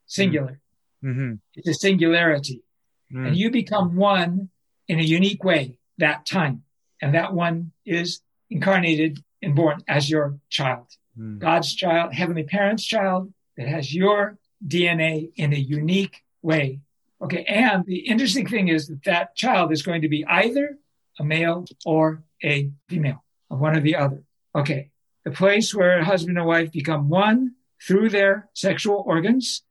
[0.06, 0.60] singular.
[1.04, 1.34] Mm-hmm.
[1.54, 2.62] It's a singularity.
[3.12, 3.28] Mm.
[3.28, 4.50] And you become one
[4.88, 6.62] in a unique way that time.
[7.02, 10.86] And that one is incarnated and born as your child.
[11.18, 11.38] Mm.
[11.38, 16.80] God's child, heavenly parent's child that has your DNA in a unique way.
[17.22, 17.44] Okay.
[17.44, 20.78] And the interesting thing is that that child is going to be either
[21.18, 24.22] a male or a female, or one or the other.
[24.54, 24.90] Okay.
[25.24, 27.54] The place where husband and wife become one
[27.86, 29.62] through their sexual organs.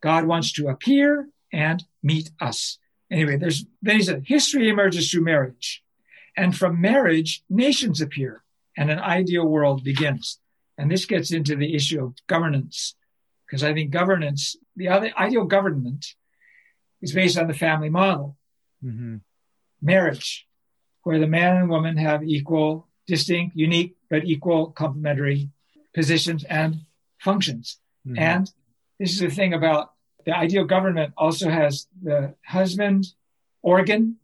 [0.00, 2.78] God wants to appear and meet us.
[3.10, 5.82] Anyway, there's, then he said, history emerges through marriage.
[6.36, 8.42] And from marriage, nations appear
[8.76, 10.38] and an ideal world begins.
[10.78, 12.94] And this gets into the issue of governance,
[13.44, 16.14] because I think governance, the other ideal government
[17.02, 18.36] is based on the family model.
[18.82, 19.16] Mm-hmm.
[19.82, 20.46] Marriage,
[21.02, 25.50] where the man and woman have equal, distinct, unique, but equal complementary
[25.94, 26.82] positions and
[27.18, 27.78] functions.
[28.06, 28.18] Mm-hmm.
[28.18, 28.52] And
[28.98, 29.92] this is the thing about
[30.24, 33.06] the ideal government also has the husband
[33.62, 34.16] organ.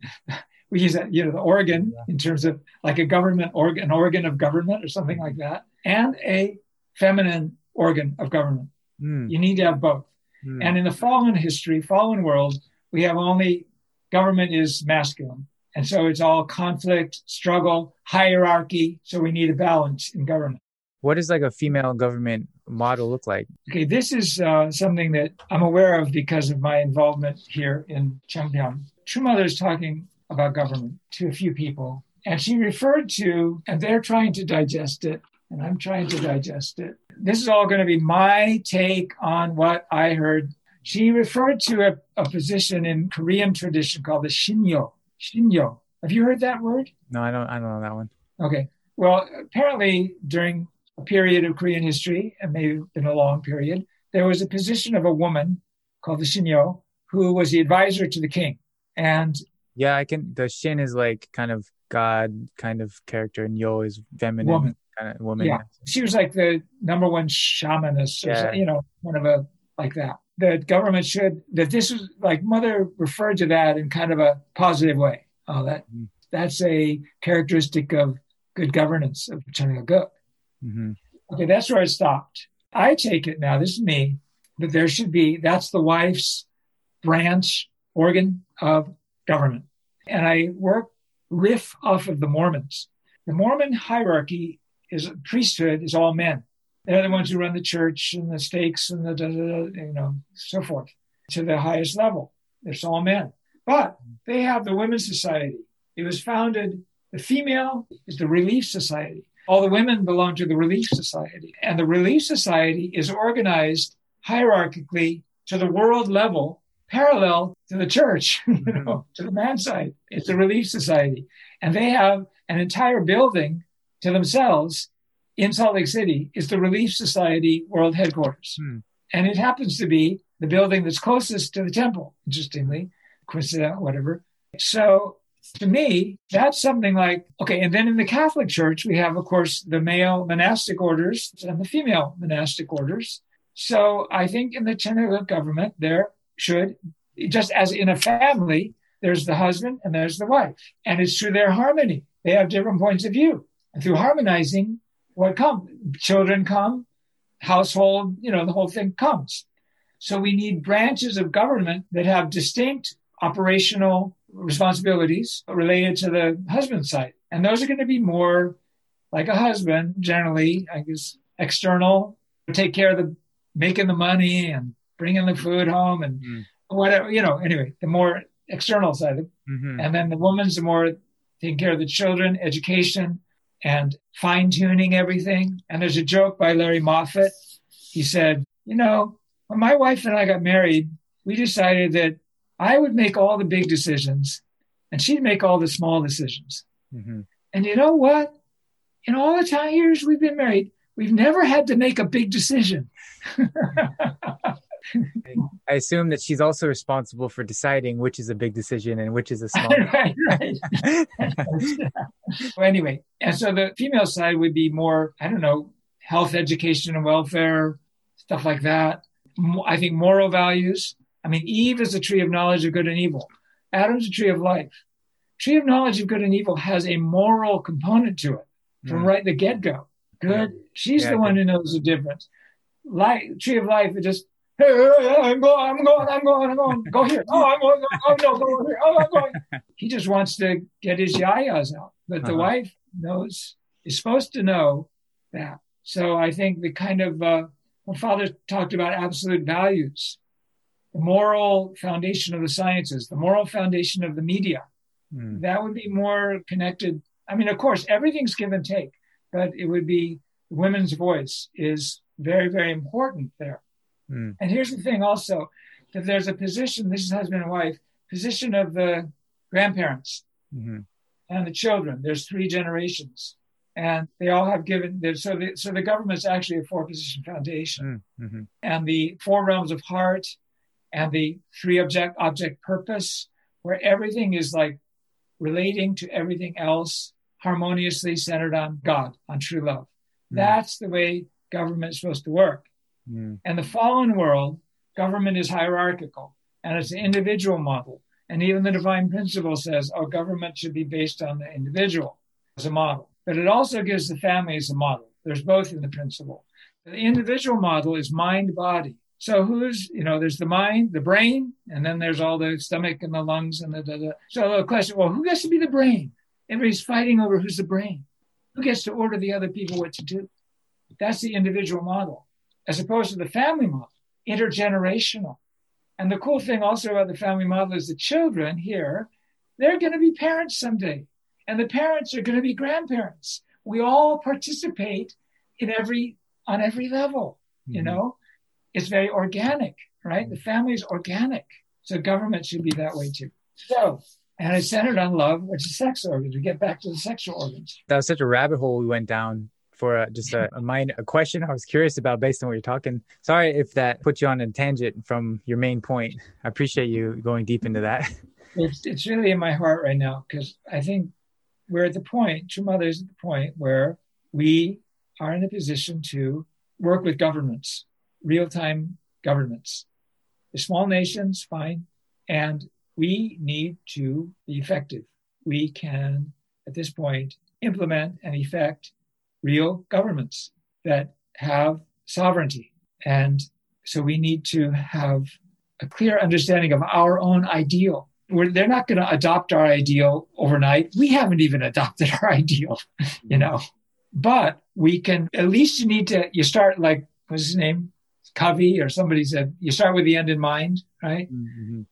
[0.70, 2.04] we use that, you know, the organ yeah.
[2.08, 5.64] in terms of like a government organ, an organ of government or something like that,
[5.86, 6.58] and a
[6.96, 8.68] feminine organ of government.
[9.00, 9.30] Mm.
[9.30, 10.04] You need to have both.
[10.44, 10.64] Mm.
[10.64, 12.56] And in the fallen history, fallen world,
[12.92, 13.66] we have only
[14.10, 15.46] government is masculine.
[15.76, 18.98] And so it's all conflict, struggle, hierarchy.
[19.04, 20.60] So we need a balance in government.
[21.02, 23.46] What does like a female government model look like?
[23.70, 28.20] Okay, this is uh, something that I'm aware of because of my involvement here in
[28.28, 28.80] Cheongpyeong.
[29.04, 33.80] True Mother is talking about government to a few people, and she referred to, and
[33.80, 36.96] they're trying to digest it, and I'm trying to digest it.
[37.16, 40.52] This is all going to be my take on what I heard.
[40.82, 44.92] She referred to a, a position in Korean tradition called the Shinyo.
[45.20, 45.80] Shinyo.
[46.02, 46.90] Have you heard that word?
[47.10, 47.46] No, I don't.
[47.46, 48.10] I don't know that one.
[48.40, 48.68] Okay.
[48.96, 54.26] Well, apparently during a period of Korean history, and maybe been a long period, there
[54.26, 55.60] was a position of a woman
[56.02, 58.58] called the Shinyo who was the advisor to the king.
[58.96, 59.36] And
[59.74, 60.32] yeah, I can.
[60.34, 64.76] The Shin is like kind of God kind of character, and Yo is feminine woman.
[64.98, 65.46] Kind of woman.
[65.46, 68.52] Yeah, she was like the number one shamanist, or yeah.
[68.52, 69.46] you know, one of a
[69.78, 70.16] like that.
[70.38, 74.40] The government should that this was like Mother referred to that in kind of a
[74.54, 75.26] positive way.
[75.48, 76.08] Oh, that mm.
[76.30, 78.18] that's a characteristic of
[78.54, 80.08] good governance of China Good.
[80.64, 80.92] Mm-hmm.
[81.32, 82.48] Okay, that's where I stopped.
[82.72, 84.18] I take it now, this is me,
[84.58, 86.46] that there should be, that's the wife's
[87.02, 88.92] branch organ of
[89.26, 89.64] government.
[90.06, 90.88] And I work,
[91.30, 92.88] riff off of the Mormons.
[93.26, 96.44] The Mormon hierarchy is priesthood is all men.
[96.84, 99.56] They're the ones who run the church and the stakes and the, da, da, da,
[99.74, 100.88] you know, so forth
[101.32, 102.32] to the highest level.
[102.64, 103.32] It's all men.
[103.66, 105.58] But they have the Women's Society.
[105.96, 109.24] It was founded, the female is the Relief Society.
[109.48, 111.54] All the women belong to the Relief Society.
[111.62, 113.96] And the Relief Society is organized
[114.26, 119.94] hierarchically to the world level, parallel to the church, you know, to the man side.
[120.10, 121.26] It's the Relief Society.
[121.62, 123.64] And they have an entire building
[124.02, 124.90] to themselves
[125.36, 128.56] in Salt Lake City is the Relief Society World Headquarters.
[128.60, 128.78] Hmm.
[129.12, 132.90] And it happens to be the building that's closest to the temple, interestingly,
[133.26, 134.24] coincidental, whatever.
[134.58, 135.16] So
[135.54, 139.24] to me, that's something like, okay, and then in the Catholic Church, we have, of
[139.24, 143.22] course, the male monastic orders and the female monastic orders.
[143.54, 146.76] So I think in the Cheon Il Guk government, there should,
[147.28, 150.56] just as in a family, there's the husband and there's the wife.
[150.84, 152.04] And it's through their harmony.
[152.24, 153.46] They have different points of view.
[153.76, 154.80] And through harmonizing,
[155.12, 155.68] what comes?
[155.98, 156.86] Children come,
[157.40, 159.44] household, you know, the whole thing comes.
[159.98, 166.86] So we need branches of government that have distinct operational responsibilities related to the husband
[166.86, 167.12] side.
[167.30, 168.56] And those are going to be more
[169.12, 172.16] like a husband, generally, I guess, external,
[172.54, 173.14] take care of the
[173.54, 176.44] making the money and bringing the food home and mm.
[176.68, 179.18] whatever, you know, anyway, the more external side.
[179.18, 179.80] Mm-hmm.
[179.80, 180.92] And then the woman's the more
[181.42, 183.20] taking care of the children, education,
[183.64, 185.62] and fine tuning everything.
[185.68, 187.32] And there's a joke by Larry Moffat.
[187.68, 190.90] He said, You know, when my wife and I got married,
[191.24, 192.16] we decided that
[192.58, 194.42] I would make all the big decisions
[194.92, 196.64] and she'd make all the small decisions.
[196.94, 197.22] Mm-hmm.
[197.52, 198.34] And you know what?
[199.04, 202.30] In all the time years we've been married, we've never had to make a big
[202.30, 202.90] decision.
[205.68, 209.32] I assume that she's also responsible for deciding which is a big decision and which
[209.32, 209.68] is a small.
[209.92, 210.56] right, right.
[212.56, 216.94] well, anyway, and so the female side would be more, I don't know, health, education,
[216.94, 217.78] and welfare,
[218.16, 219.04] stuff like that.
[219.66, 220.94] I think moral values.
[221.24, 223.28] I mean, Eve is a tree of knowledge of good and evil.
[223.72, 224.72] Adam's a tree of life.
[225.38, 228.46] Tree of knowledge of good and evil has a moral component to it
[228.86, 229.06] from mm.
[229.06, 229.88] right the get go.
[230.20, 230.52] Good.
[230.52, 230.60] Yeah.
[230.72, 232.28] She's yeah, the one who knows the difference.
[232.84, 234.24] Light, tree of life, it just
[234.58, 236.84] Hey, I'm going, I'm going, I'm going, I'm going.
[236.90, 237.24] Go here.
[237.28, 237.82] Oh, I'm going.
[238.08, 238.78] Oh, no, go here.
[238.82, 239.32] Oh, I'm going.
[239.76, 241.92] He just wants to get his yayas out.
[242.08, 242.38] But the uh-huh.
[242.38, 244.88] wife knows, is supposed to know
[245.34, 245.58] that.
[245.82, 247.42] So I think the kind of, uh,
[247.84, 250.18] when Father talked about absolute values,
[250.94, 254.62] the moral foundation of the sciences, the moral foundation of the media,
[255.14, 255.42] mm.
[255.42, 257.02] that would be more connected.
[257.28, 258.92] I mean, of course, everything's give and take,
[259.30, 263.60] but it would be women's voice is very, very important there.
[264.10, 264.36] Mm.
[264.40, 265.50] And here's the thing also
[265.92, 267.78] that there's a position, this is husband and wife,
[268.10, 269.10] position of the
[269.50, 270.80] grandparents mm-hmm.
[271.30, 272.00] and the children.
[272.02, 273.36] There's three generations.
[273.74, 278.02] And they all have given so the so the government's actually a four position foundation.
[278.18, 278.40] Mm, mm-hmm.
[278.62, 280.26] And the four realms of heart
[280.94, 283.28] and the three object object purpose,
[283.60, 284.78] where everything is like
[285.40, 289.86] relating to everything else harmoniously centered on God, on true love.
[290.32, 290.36] Mm.
[290.36, 292.64] That's the way government is supposed to work.
[293.10, 293.38] Mm.
[293.44, 294.60] And the fallen world,
[294.96, 298.02] government is hierarchical and it's an individual model.
[298.28, 302.18] And even the divine principle says our government should be based on the individual
[302.56, 303.08] as a model.
[303.24, 305.08] But it also gives the family as a model.
[305.24, 306.44] There's both in the principle.
[306.84, 308.96] The individual model is mind body.
[309.18, 313.02] So who's, you know, there's the mind, the brain, and then there's all the stomach
[313.02, 314.16] and the lungs and the, the, the.
[314.28, 316.12] so the question, well, who gets to be the brain?
[316.50, 318.04] Everybody's fighting over who's the brain.
[318.54, 320.28] Who gets to order the other people what to do?
[321.00, 322.25] That's the individual model
[322.66, 323.90] as opposed to the family model,
[324.28, 325.36] intergenerational.
[325.98, 329.08] And the cool thing also about the family model is the children here,
[329.58, 331.06] they're going to be parents someday.
[331.48, 333.42] And the parents are going to be grandparents.
[333.64, 335.14] We all participate
[335.58, 337.76] in every, on every level, mm-hmm.
[337.76, 338.16] you know?
[338.74, 340.28] It's very organic, right?
[340.28, 341.46] The family is organic.
[341.82, 343.30] So government should be that way too.
[343.54, 344.00] So,
[344.38, 346.34] and it's centered on love, which is sex organs.
[346.34, 347.80] We get back to the sexual organs.
[347.88, 351.44] That was such a rabbit hole we went down for just a, a a question
[351.44, 353.02] I was curious about based on what you're talking.
[353.22, 356.14] Sorry if that put you on a tangent from your main point.
[356.42, 358.10] I appreciate you going deep into that.
[358.58, 361.10] It's it's really in my heart right now because I think
[361.68, 362.50] we're at the point.
[362.50, 363.98] True Mother is at the point where
[364.32, 364.80] we
[365.20, 366.46] are in a position to
[366.78, 367.84] work with governments,
[368.24, 369.84] real time governments.
[370.52, 371.86] The small nations, fine,
[372.28, 372.64] and
[372.96, 375.02] we need to be effective.
[375.44, 376.32] We can,
[376.66, 378.92] at this point, implement and effect
[379.46, 380.50] real governments
[380.84, 382.72] that have sovereignty.
[383.04, 383.40] And
[383.84, 385.22] so we need to have
[385.80, 388.08] a clear understanding of our own ideal.
[388.28, 390.94] We're, they're not going to adopt our ideal overnight.
[390.98, 392.80] We haven't even adopted our ideal,
[393.22, 393.60] you know.
[394.12, 397.92] But we can, at least you need to, you start like, what's his name?
[398.34, 401.32] Covey or somebody said, you start with the end in mind, right?
[401.32, 401.82] Mm-hmm.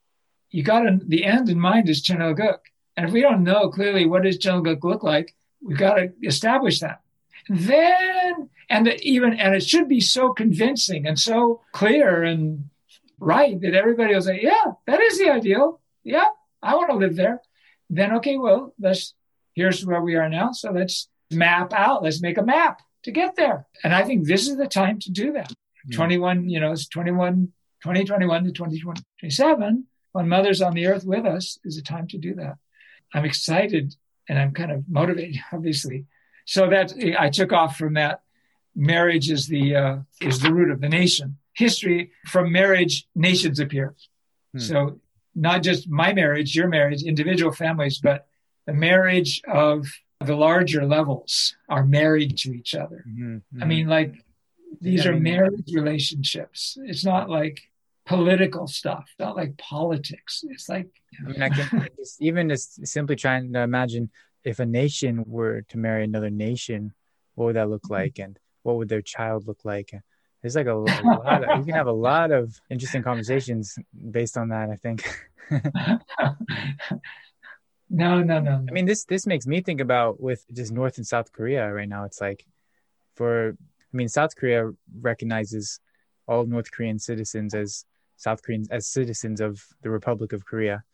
[0.51, 2.61] You got to, the end in mind is Cheon Il Guk.
[2.97, 5.95] And if we don't know clearly what does Cheon Il Guk look like, we've got
[5.95, 7.04] to establish that
[7.49, 12.71] then and even and it should be so convincing and so clear and
[13.19, 15.81] right that everybody will say, yeah, that is the ideal.
[16.03, 16.27] Yeah,
[16.63, 17.41] I want to live there.
[17.91, 19.15] Then okay, well, let's
[19.55, 20.53] here's where we are now.
[20.53, 22.03] So let's map out.
[22.03, 22.81] Let's make a map.
[23.05, 23.67] to get there.
[23.83, 25.51] And I think this is the time to do that.
[25.51, 25.97] Mm-hmm.
[25.97, 31.59] 21, you know, it's 21, 2021 to 2027, when mother's on the earth with us,
[31.65, 32.57] is a time to do that.
[33.13, 33.95] I'm excited
[34.29, 36.07] and I'm kind of motivated, obviously.
[36.45, 38.23] So that I took off from that.
[38.77, 41.39] Marriage is the uh, is the root of the nation.
[41.53, 43.95] History from marriage, nations appear.
[44.53, 44.59] Hmm.
[44.59, 45.01] So
[45.35, 48.27] not just my marriage, your marriage, individual families, but
[48.67, 49.87] the marriage of
[50.21, 53.05] the larger levels are married to each other.
[53.09, 53.63] Mm-hmm, mm-hmm.
[53.63, 54.15] I mean, like
[54.81, 56.77] these yeah, are I mean, marriage relationships.
[56.83, 57.61] It's not like
[58.07, 60.45] political stuff, not like politics.
[60.49, 60.89] It's like
[61.21, 61.89] I mean, I can
[62.21, 64.11] even just simply trying to imagine
[64.45, 66.93] if a nation were to marry another nation,
[67.35, 67.95] what would that look mm-hmm.
[67.95, 69.93] like, and what would their child look like?
[70.43, 71.45] There's like a, a lot.
[71.45, 73.77] Of, you can have a lot of interesting conversations
[74.11, 74.71] based on that.
[74.71, 75.09] I think.
[75.51, 75.61] no,
[77.91, 78.65] no, no, no.
[78.69, 81.89] I mean, this this makes me think about with just North and South Korea right
[81.89, 82.05] now.
[82.05, 82.45] It's like,
[83.15, 84.71] for I mean, South Korea
[85.01, 85.81] recognizes
[86.27, 87.85] all North Korean citizens as
[88.17, 90.85] South Koreans as citizens of the Republic of Korea.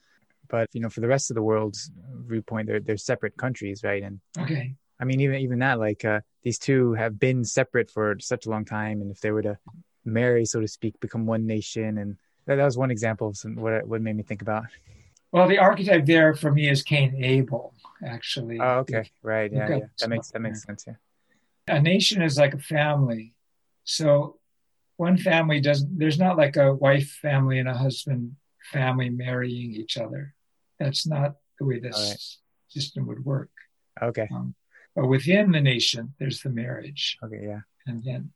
[0.50, 1.90] But you know, for the rest of the world's
[2.26, 4.02] viewpoint, they're they're separate countries, right?
[4.02, 8.16] And okay, I mean, even even that, like uh, these two have been separate for
[8.20, 9.58] such a long time, and if they were to
[10.04, 13.56] marry, so to speak, become one nation, and that, that was one example of some,
[13.56, 14.64] what what made me think about.
[15.32, 17.74] Well, the archetype there for me is Cain Abel,
[18.04, 18.58] actually.
[18.60, 19.78] Oh, okay, right, yeah, yeah.
[20.00, 20.84] that makes that makes sense.
[20.86, 20.94] Yeah,
[21.68, 23.34] a nation is like a family,
[23.84, 24.38] so
[24.96, 28.36] one family doesn't there's not like a wife family and a husband
[28.70, 30.34] family marrying each other
[30.80, 32.18] that's not the way this right.
[32.68, 33.50] system would work.
[34.02, 34.28] Okay.
[34.34, 34.54] Um,
[34.96, 37.18] but within the nation there's the marriage.
[37.22, 37.60] Okay yeah.
[37.86, 38.32] And then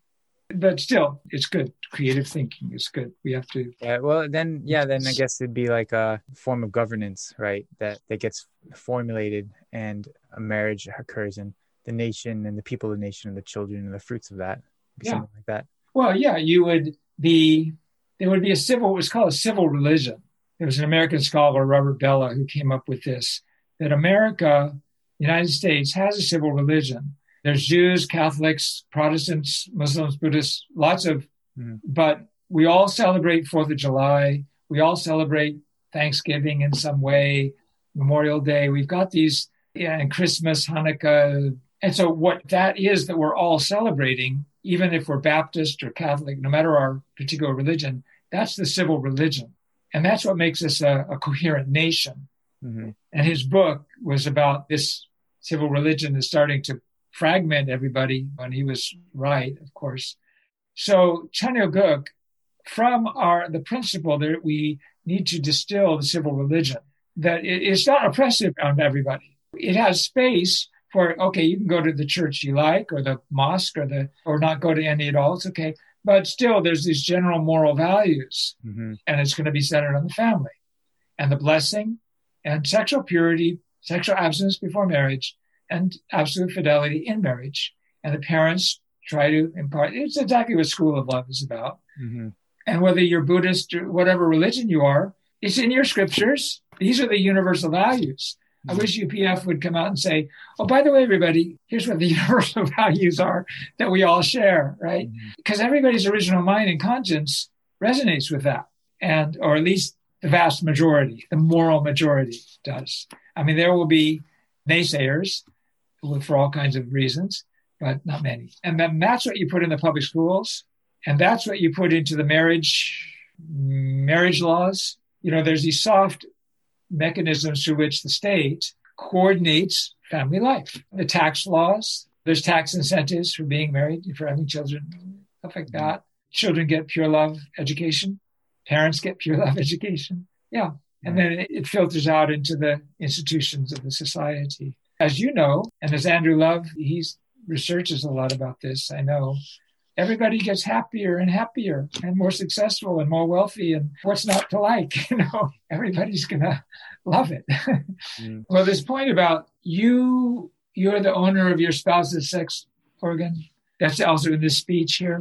[0.55, 1.73] but still it's good.
[1.91, 3.13] Creative thinking is good.
[3.25, 6.63] We have to yeah well then yeah then i guess it'd be like a form
[6.63, 7.67] of governance right?
[7.81, 12.99] That that gets formulated and a marriage occurs in the nation and the people of
[12.99, 14.61] the nation and the children and the fruits of that.
[15.03, 15.13] Yeah.
[15.13, 15.67] something like that.
[15.95, 17.73] Well, yeah, you would be,
[18.19, 20.23] there would be a civil, was called a civil religion.
[20.59, 23.43] There was an American scholar, Robert Bellah, who came up with this
[23.81, 24.73] that America,
[25.19, 27.17] the United States, has a civil religion.
[27.43, 31.27] There's Jews, Catholics, Protestants, Muslims, Buddhists, lots of,
[31.59, 31.81] mm.
[31.85, 34.45] but we all celebrate Fourth of July.
[34.69, 35.59] We all celebrate
[35.93, 37.53] Thanksgiving in some way,
[37.95, 38.69] Memorial Day.
[38.69, 41.57] We've got these, yeah, and Christmas, Hanukkah.
[41.83, 46.39] And so what that is that we're all celebrating even if we're Baptist or Catholic,
[46.41, 48.03] no matter our particular religion,
[48.33, 49.53] that's the civil religion.
[49.95, 52.29] And that's what makes us a, a coherent nation.
[52.63, 52.91] Mm-hmm.
[53.13, 55.07] And his book was about this
[55.41, 56.81] civil religion is starting to
[57.13, 60.17] fragment everybody when he was right, of course.
[60.75, 62.05] So Chanryol
[62.67, 66.79] from our the principle that we need to distill the civil religion,
[67.17, 69.37] that it, it's not oppressive on everybody.
[69.57, 73.21] It has space for okay, you can go to the church you like or the
[73.31, 75.35] mosque or the or not go to any at all.
[75.35, 75.75] It's okay.
[76.05, 78.95] But still there's these general moral values mm-hmm.
[79.07, 80.51] and it's going to be centered on the family
[81.19, 81.99] and the blessing
[82.45, 85.37] and sexual purity, sexual abstinence before marriage,
[85.71, 87.75] and absolute fidelity in marriage.
[88.03, 91.79] And the parents try to impart it's exactly what School of Love is about.
[92.01, 92.29] Mm-hmm.
[92.67, 96.63] And whether you're Buddhist or whatever religion you are, it's in your scriptures.
[96.79, 98.37] These are the universal values.
[98.69, 101.99] I wish UPF would come out and say, oh, by the way, everybody, here's what
[101.99, 103.47] the universal values are
[103.79, 105.11] that we all share, right?
[105.37, 105.67] Because mm-hmm.
[105.67, 107.51] everybody's original mind and conscience
[107.83, 108.67] resonates with that.
[109.01, 113.07] And, or at least the vast majority, the moral majority does.
[113.37, 114.23] I mean, there will be
[114.69, 115.43] naysayers
[116.23, 117.45] for all kinds of reasons,
[117.81, 118.51] but not many.
[118.62, 120.65] And then that's what you put in the public schools.
[121.07, 123.15] And that's what you put into the marriage,
[123.47, 124.97] marriage laws.
[125.21, 126.25] You know, there's these soft
[126.91, 130.82] mechanisms through which the state coordinates family life.
[130.93, 136.05] The tax laws, there's tax incentives for being married, for having children, stuff like that.
[136.32, 138.20] Children get pure love education.
[138.66, 140.26] Parents get pure love education.
[140.51, 140.70] Yeah.
[141.05, 144.74] And then it filters out into the institutions of the society.
[144.99, 147.05] As you know, and as Andrew Love, he
[147.47, 149.37] researches a lot about this, I know,
[149.97, 154.59] everybody gets happier and happier and more successful and more wealthy and what's not to
[154.59, 155.51] like you know?
[155.71, 156.65] Everybody's gonna
[157.05, 157.45] love it.
[158.21, 158.45] Mm.
[158.49, 162.67] well this point about you you're the owner of your spouse's sex
[163.01, 163.45] organ.
[163.81, 165.21] That's also in this speech here.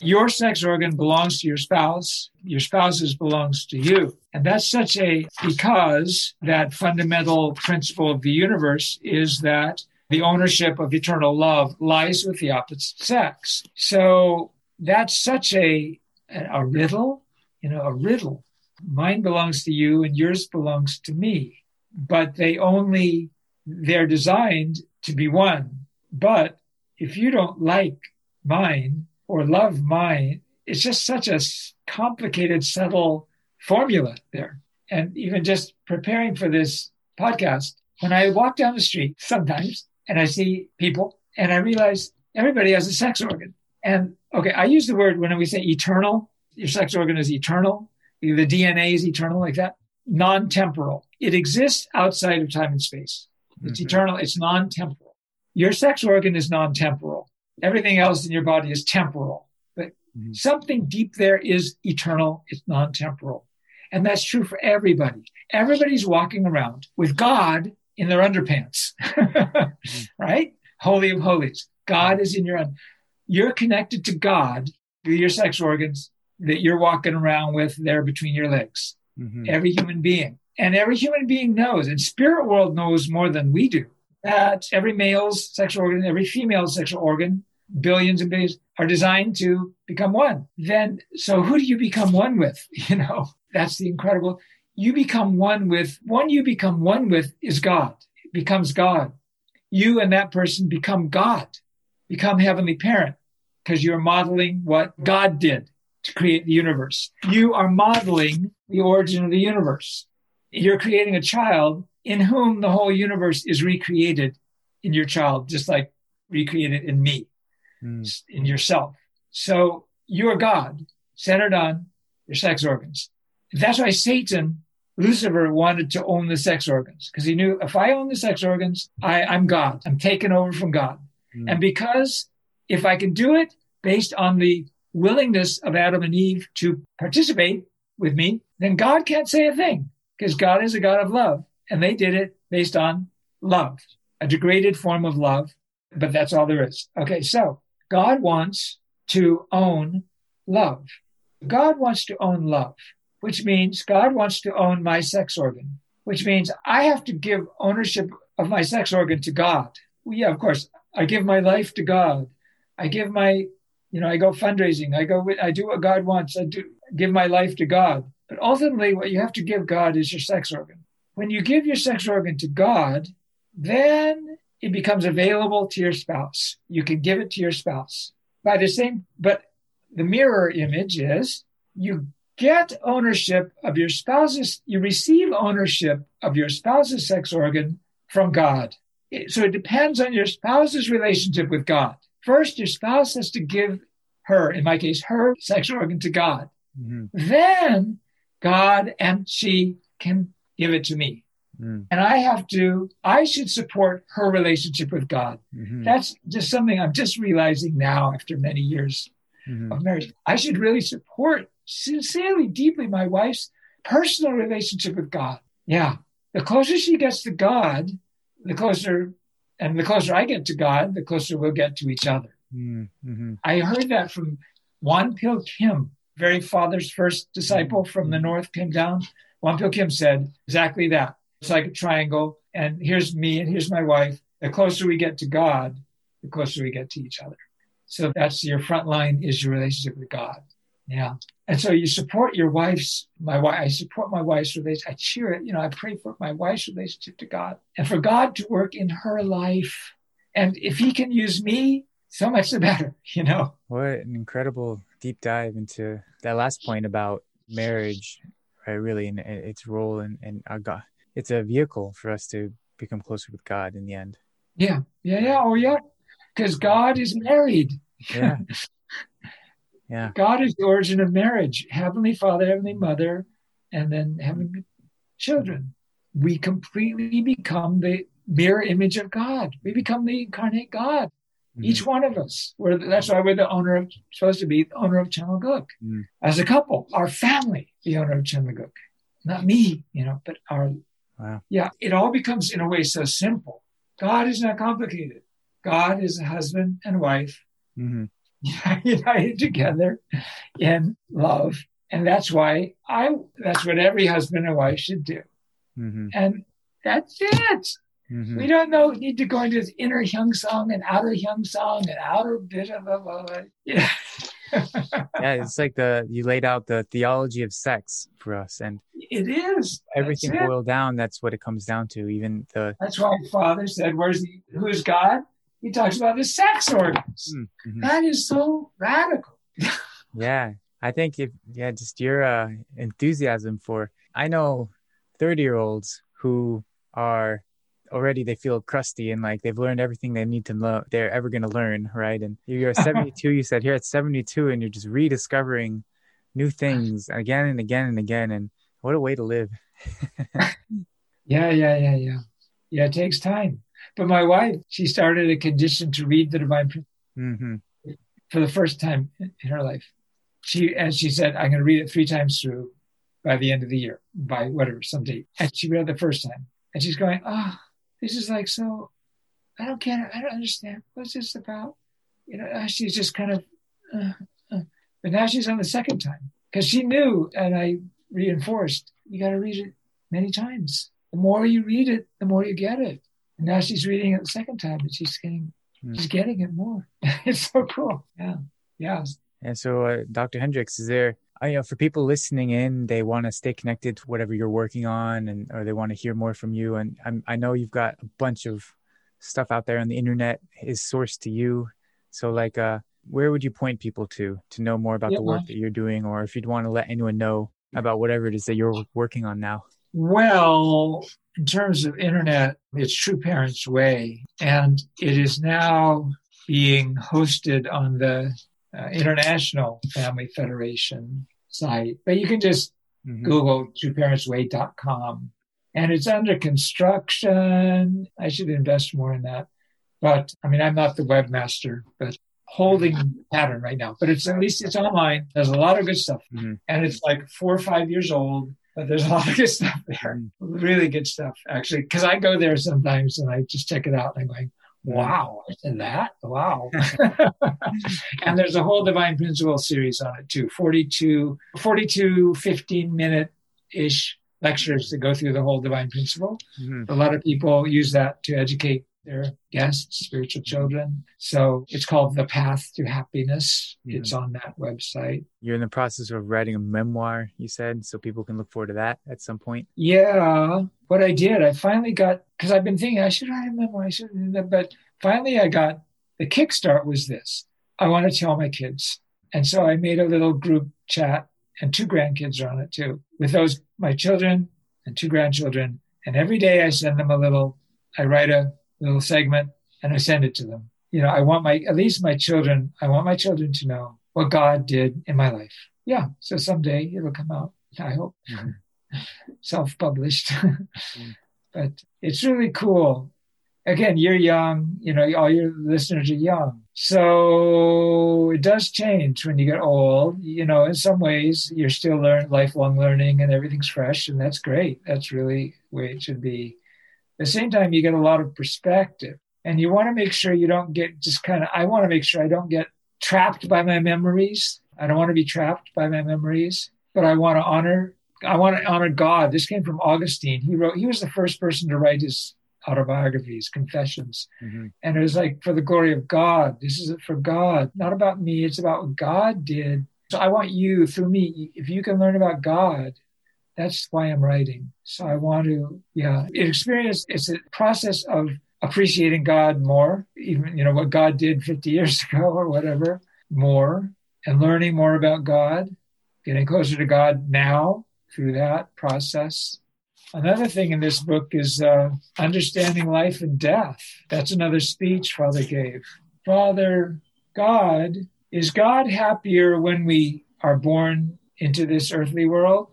[0.00, 2.30] Your sex organ belongs to your spouse.
[2.42, 4.16] Your spouse's belongs to you.
[4.34, 10.78] And that's such a because that fundamental principle of the universe is that the ownership
[10.78, 13.64] of eternal love lies with the opposite sex.
[13.74, 15.98] So that's such a,
[16.30, 17.22] a riddle,
[17.60, 18.44] you know, a riddle.
[18.86, 23.30] Mine belongs to you and yours belongs to me, but they only,
[23.66, 25.86] they're designed to be one.
[26.12, 26.58] But
[26.98, 27.98] if you don't like
[28.44, 31.40] mine or love mine, it's just such a
[31.86, 33.28] complicated, subtle
[33.58, 34.60] formula there.
[34.90, 40.18] And even just preparing for this podcast, when I walk down the street sometimes and
[40.18, 43.54] I see people and I realize everybody has a sex organ.
[43.84, 47.90] And okay, I use the word when we say eternal, your sex organ is eternal,
[48.20, 49.76] the DNA is eternal, like that,
[50.06, 51.04] non temporal.
[51.20, 53.28] It exists outside of time and space.
[53.62, 53.86] It's mm-hmm.
[53.86, 55.16] eternal, it's non temporal.
[55.54, 57.30] Your sex organ is non temporal.
[57.62, 59.48] Everything else in your body is temporal.
[59.74, 60.32] But mm-hmm.
[60.32, 63.46] something deep there is eternal, it's non temporal.
[63.92, 65.22] And that's true for everybody.
[65.52, 68.92] Everybody's walking around with God in their underpants,
[70.18, 70.54] right?
[70.80, 71.68] Holy of holies.
[71.86, 72.76] God is in your, un-
[73.26, 74.70] you're connected to God
[75.04, 78.96] through your sex organs that you're walking around with there between your legs.
[79.18, 79.46] Mm-hmm.
[79.48, 80.38] Every human being.
[80.58, 83.86] And every human being knows, and spirit world knows more than we do,
[84.22, 87.44] that every male's sexual organ, every female's sexual organ,
[87.80, 90.48] billions and billions, are designed to become one.
[90.56, 92.66] Then, so who do you become one with?
[92.88, 94.40] You know, that's the incredible.
[94.76, 97.96] You become one with, one you become one with is God.
[98.24, 99.12] It becomes God.
[99.70, 101.48] You and that person become God,
[102.08, 103.16] become heavenly parent,
[103.64, 105.70] because you're modeling what God did
[106.04, 107.10] to create the universe.
[107.30, 110.06] You are modeling the origin of the universe.
[110.50, 114.38] You're creating a child in whom the whole universe is recreated
[114.82, 115.92] in your child, just like
[116.30, 117.26] recreated in me,
[117.82, 118.22] mm.
[118.28, 118.94] in yourself.
[119.30, 121.86] So you're God, centered on
[122.26, 123.10] your sex organs.
[123.52, 124.62] That's why Satan,
[124.96, 128.42] Lucifer, wanted to own the sex organs because he knew if I own the sex
[128.42, 129.82] organs, I, I'm God.
[129.84, 130.98] I'm taken over from God.
[131.36, 131.50] Mm.
[131.52, 132.28] And because
[132.68, 137.64] if I can do it based on the willingness of Adam and Eve to participate
[137.98, 141.44] with me, then God can't say a thing because God is a God of love.
[141.70, 143.08] And they did it based on
[143.40, 143.80] love,
[144.20, 145.54] a degraded form of love,
[145.94, 146.88] but that's all there is.
[146.98, 148.78] Okay, so God wants
[149.08, 150.04] to own
[150.46, 150.86] love.
[151.46, 152.76] God wants to own love,
[153.20, 157.46] which means God wants to own my sex organ, which means I have to give
[157.58, 159.70] ownership of my sex organ to God.
[160.04, 162.28] Well, yeah, of course, I give my life to God.
[162.78, 163.46] I give my
[163.96, 164.94] you know, I go fundraising.
[164.94, 166.36] I go, I do what God wants.
[166.36, 166.64] I do
[166.94, 168.04] give my life to God.
[168.28, 170.84] But ultimately, what you have to give God is your sex organ.
[171.14, 173.08] When you give your sex organ to God,
[173.56, 176.56] then it becomes available to your spouse.
[176.68, 178.12] You can give it to your spouse
[178.44, 179.42] by the same, but
[179.94, 181.44] the mirror image is
[181.74, 188.32] you get ownership of your spouse's, you receive ownership of your spouse's sex organ from
[188.32, 188.74] God.
[189.28, 191.96] So it depends on your spouse's relationship with God.
[192.22, 193.80] First, your spouse has to give
[194.22, 196.50] her, in my case, her sexual organ to God.
[196.78, 197.06] Mm-hmm.
[197.28, 197.98] Then
[198.40, 201.24] God and she can give it to me.
[201.60, 201.86] Mm.
[201.90, 205.38] And I have to, I should support her relationship with God.
[205.54, 205.84] Mm-hmm.
[205.84, 209.08] That's just something I'm just realizing now after many years
[209.48, 209.72] mm-hmm.
[209.72, 210.12] of marriage.
[210.26, 213.50] I should really support sincerely, deeply my wife's
[213.84, 215.40] personal relationship with God.
[215.66, 215.96] Yeah.
[216.32, 217.90] The closer she gets to God,
[218.44, 219.14] the closer
[219.58, 222.36] and the closer I get to God, the closer we'll get to each other.
[222.54, 223.34] Mm-hmm.
[223.44, 224.38] I heard that from
[224.84, 227.92] Wonpil Kim, very father's first disciple mm-hmm.
[227.92, 229.02] from the north, came down.
[229.42, 231.16] Wonpil Kim said exactly that.
[231.40, 234.20] It's like a triangle, and here's me and here's my wife.
[234.40, 235.78] The closer we get to God,
[236.22, 237.36] the closer we get to each other.
[237.86, 240.42] So that's your front line is your relationship with God.
[240.88, 241.14] Yeah.
[241.48, 244.92] And so you support your wife's, my wife, I support my wife's relationship.
[244.92, 245.44] I cheer it.
[245.44, 248.74] You know, I pray for my wife's relationship to God and for God to work
[248.74, 249.92] in her life.
[250.34, 253.54] And if he can use me, so much the better, you know?
[253.68, 258.20] What an incredible deep dive into that last point about marriage,
[258.66, 258.74] right?
[258.74, 260.82] Really, and its role in, in our God.
[261.14, 264.18] It's a vehicle for us to become closer with God in the end.
[264.56, 264.80] Yeah.
[265.02, 265.20] Yeah.
[265.20, 265.40] Yeah.
[265.42, 265.78] Oh, yeah.
[266.34, 267.72] Because God is married.
[268.14, 268.38] Yeah.
[269.88, 270.10] Yeah.
[270.14, 271.66] God is the origin of marriage.
[271.70, 273.26] Heavenly Father, Heavenly Mother,
[273.72, 274.64] and then heavenly
[275.18, 275.74] children.
[276.14, 279.54] We completely become the mirror image of God.
[279.62, 281.10] We become the incarnate God.
[281.56, 281.64] Mm-hmm.
[281.64, 282.54] Each one of us.
[282.58, 285.38] We're, that's why we're the owner of, supposed to be the owner of Cheon Il
[285.38, 285.68] Guk.
[285.82, 286.00] Mm-hmm.
[286.22, 288.72] As a couple, our family, the owner of Cheon Il Guk.
[289.24, 290.72] Not me, you know, but our,
[291.18, 291.42] wow.
[291.48, 293.62] yeah, it all becomes in a way so simple.
[293.98, 295.22] God is not complicated.
[295.64, 297.42] God is a husband and wife.
[297.78, 298.04] Mm-hmm
[298.84, 300.00] united together
[300.58, 301.56] in love.
[301.90, 305.22] And that's why I, that's what every husband and wife should do.
[305.78, 306.08] Mm-hmm.
[306.14, 306.44] And
[306.84, 307.68] that's it.
[308.10, 308.38] Mm-hmm.
[308.38, 311.88] We don't know, need to go into this inner Hyung Sang and outer Hyung Sang
[311.88, 313.42] and outer bit of a, blah, blah.
[313.64, 313.88] yeah.
[314.52, 318.60] yeah, it's like the, you laid out the theology of sex for us.
[318.60, 319.82] And it is.
[319.94, 320.94] Everything boiled down.
[320.96, 322.08] That's what it comes down to.
[322.08, 325.22] Even the, that's why Father said, where's the, who's God?
[325.66, 327.34] He talks about the sex organs.
[327.34, 327.80] Mm-hmm.
[327.80, 329.36] That is so radical.
[330.14, 330.52] yeah.
[330.80, 334.70] I think if yeah, just your uh, enthusiasm for I know
[335.18, 336.62] 30 year olds who
[336.94, 337.42] are
[337.90, 341.30] already they feel crusty and like they've learned everything they need to know they're ever
[341.30, 344.88] going to learn right and you're 72 you said here at 72 and you're just
[344.88, 345.84] rediscovering
[346.34, 348.50] new things again and again and again and
[348.80, 349.50] what a way to live
[351.26, 352.18] yeah yeah yeah yeah
[352.70, 353.62] yeah it takes time
[353.96, 356.68] but my wife she started a condition to read the divine
[357.18, 357.56] mm-hmm.
[358.30, 359.90] for the first time in her life.
[360.42, 362.70] She and she said i'm going to read it three times through
[363.24, 365.26] by the end of the year by whatever some date.
[365.40, 367.58] And she read it the first time and she's going oh
[368.00, 368.90] this is like so
[369.58, 370.82] i don't get it i don't understand.
[370.94, 371.76] What's this about?
[372.26, 373.44] You know she's just kind of
[373.94, 374.12] uh,
[374.52, 374.60] uh.
[375.02, 377.78] but now she's on the second time because she knew and i
[378.12, 379.72] reinforced you got to read it
[380.10, 380.90] many times.
[381.12, 383.00] The more you read it the more you get it
[383.38, 385.52] and now she's reading it the second time and she's getting
[385.84, 385.96] mm.
[385.96, 386.88] she's getting it more
[387.24, 388.36] it's so cool yeah
[388.78, 389.04] yeah
[389.42, 393.26] and so uh, dr hendricks is there you know, for people listening in, they want
[393.26, 396.34] to stay connected to whatever you're working on, and or they want to hear more
[396.34, 396.76] from you.
[396.76, 398.64] And I'm, i know you've got a bunch of
[399.18, 401.68] stuff out there on the internet is sourced to you.
[402.10, 402.78] So, like, uh,
[403.08, 405.18] where would you point people to to know more about yeah.
[405.18, 408.26] the work that you're doing, or if you'd want to let anyone know about whatever
[408.26, 409.64] it is that you're working on now?
[409.92, 411.06] Well,
[411.36, 416.10] in terms of internet, it's True Parents Way, and it is now
[416.46, 418.32] being hosted on the
[418.76, 422.72] uh, International Family Federation site, but you can just
[423.06, 423.24] mm-hmm.
[423.24, 425.30] Google trueparentsway.com
[425.74, 428.06] and it's under construction.
[428.18, 429.48] I should invest more in that.
[430.00, 434.38] But I mean, I'm not the webmaster, but holding pattern right now, but it's at
[434.38, 435.26] least it's online.
[435.34, 436.54] There's a lot of good stuff mm-hmm.
[436.68, 439.80] and it's like four or five years old, but there's a lot of good stuff
[439.88, 440.20] there.
[440.20, 440.52] Mm-hmm.
[440.54, 441.84] Really good stuff actually.
[441.84, 444.52] Cause I go there sometimes and I just check it out and I'm going,
[444.84, 446.70] wow, and that, wow.
[448.22, 453.32] and there's a whole divine principle series on it too 42, 42 15 minute
[453.74, 456.38] ish lectures that go through the whole divine principle.
[456.60, 456.92] Mm-hmm.
[456.92, 461.04] A lot of people use that to educate their guests, spiritual children.
[461.18, 463.76] So it's called The Path to Happiness.
[463.86, 463.98] Mm-hmm.
[463.98, 465.24] It's on that website.
[465.40, 468.68] You're in the process of writing a memoir, you said, so people can look forward
[468.68, 469.68] to that at some point.
[469.76, 470.64] Yeah.
[470.88, 473.84] What I did, I finally got, because I've been thinking I should write a memoir,
[473.84, 474.10] I should,
[474.50, 475.80] but finally I got
[476.18, 477.46] the kickstart was this.
[477.78, 479.00] I want to tell my kids.
[479.32, 481.28] And so I made a little group chat
[481.60, 484.48] and two grandkids are on it too with those, my children
[484.84, 485.80] and two grandchildren.
[486.06, 487.58] And every day I send them a little,
[487.98, 489.50] I write a little segment
[489.82, 490.70] and I send it to them.
[490.90, 493.98] You know, I want my, at least my children, I want my children to know
[494.12, 495.54] what God did in my life.
[495.84, 496.06] Yeah.
[496.20, 498.14] So someday it'll come out, I hope.
[498.32, 498.98] Mm-hmm.
[499.40, 500.28] Self published.
[500.28, 501.10] mm-hmm.
[501.54, 501.72] But
[502.02, 503.10] it's really cool.
[503.64, 506.60] Again, you're young, you know, all your listeners are young.
[506.74, 510.22] So it does change when you get old.
[510.22, 514.38] You know, in some ways, you're still learn lifelong learning and everything's fresh, and that's
[514.38, 514.82] great.
[514.86, 516.58] That's really way it should be.
[517.18, 520.12] At the same time, you get a lot of perspective, and you want to make
[520.12, 521.48] sure you don't get just kind of.
[521.54, 522.66] I want to make sure I don't get
[523.00, 524.60] trapped by my memories.
[524.78, 527.94] I don't want to be trapped by my memories, but I want to honor.
[528.24, 529.32] I want to honor God.
[529.32, 530.40] This came from Augustine.
[530.40, 530.76] He wrote.
[530.76, 532.34] He was the first person to write his
[532.66, 534.28] autobiographies, confessions.
[534.42, 534.66] Mm-hmm.
[534.82, 536.60] And it was like, for the glory of God.
[536.60, 538.44] This is for God, not about me.
[538.44, 539.86] It's about what God did.
[540.10, 542.94] So I want you, through me, if you can learn about God,
[543.56, 544.72] that's why I'm writing.
[544.84, 548.28] So I want to, yeah, experience, it's a process of
[548.62, 553.00] appreciating God more, even, you know, what God did 50 years ago or whatever,
[553.30, 553.90] more,
[554.26, 555.74] and learning more about God,
[556.24, 557.84] getting closer to God now
[558.14, 559.58] through that process
[560.14, 563.82] Another thing in this book is uh, understanding life and death.
[564.08, 565.82] That's another speech Father gave.
[566.24, 567.00] Father
[567.34, 567.96] God,
[568.30, 572.68] is God happier when we are born into this earthly world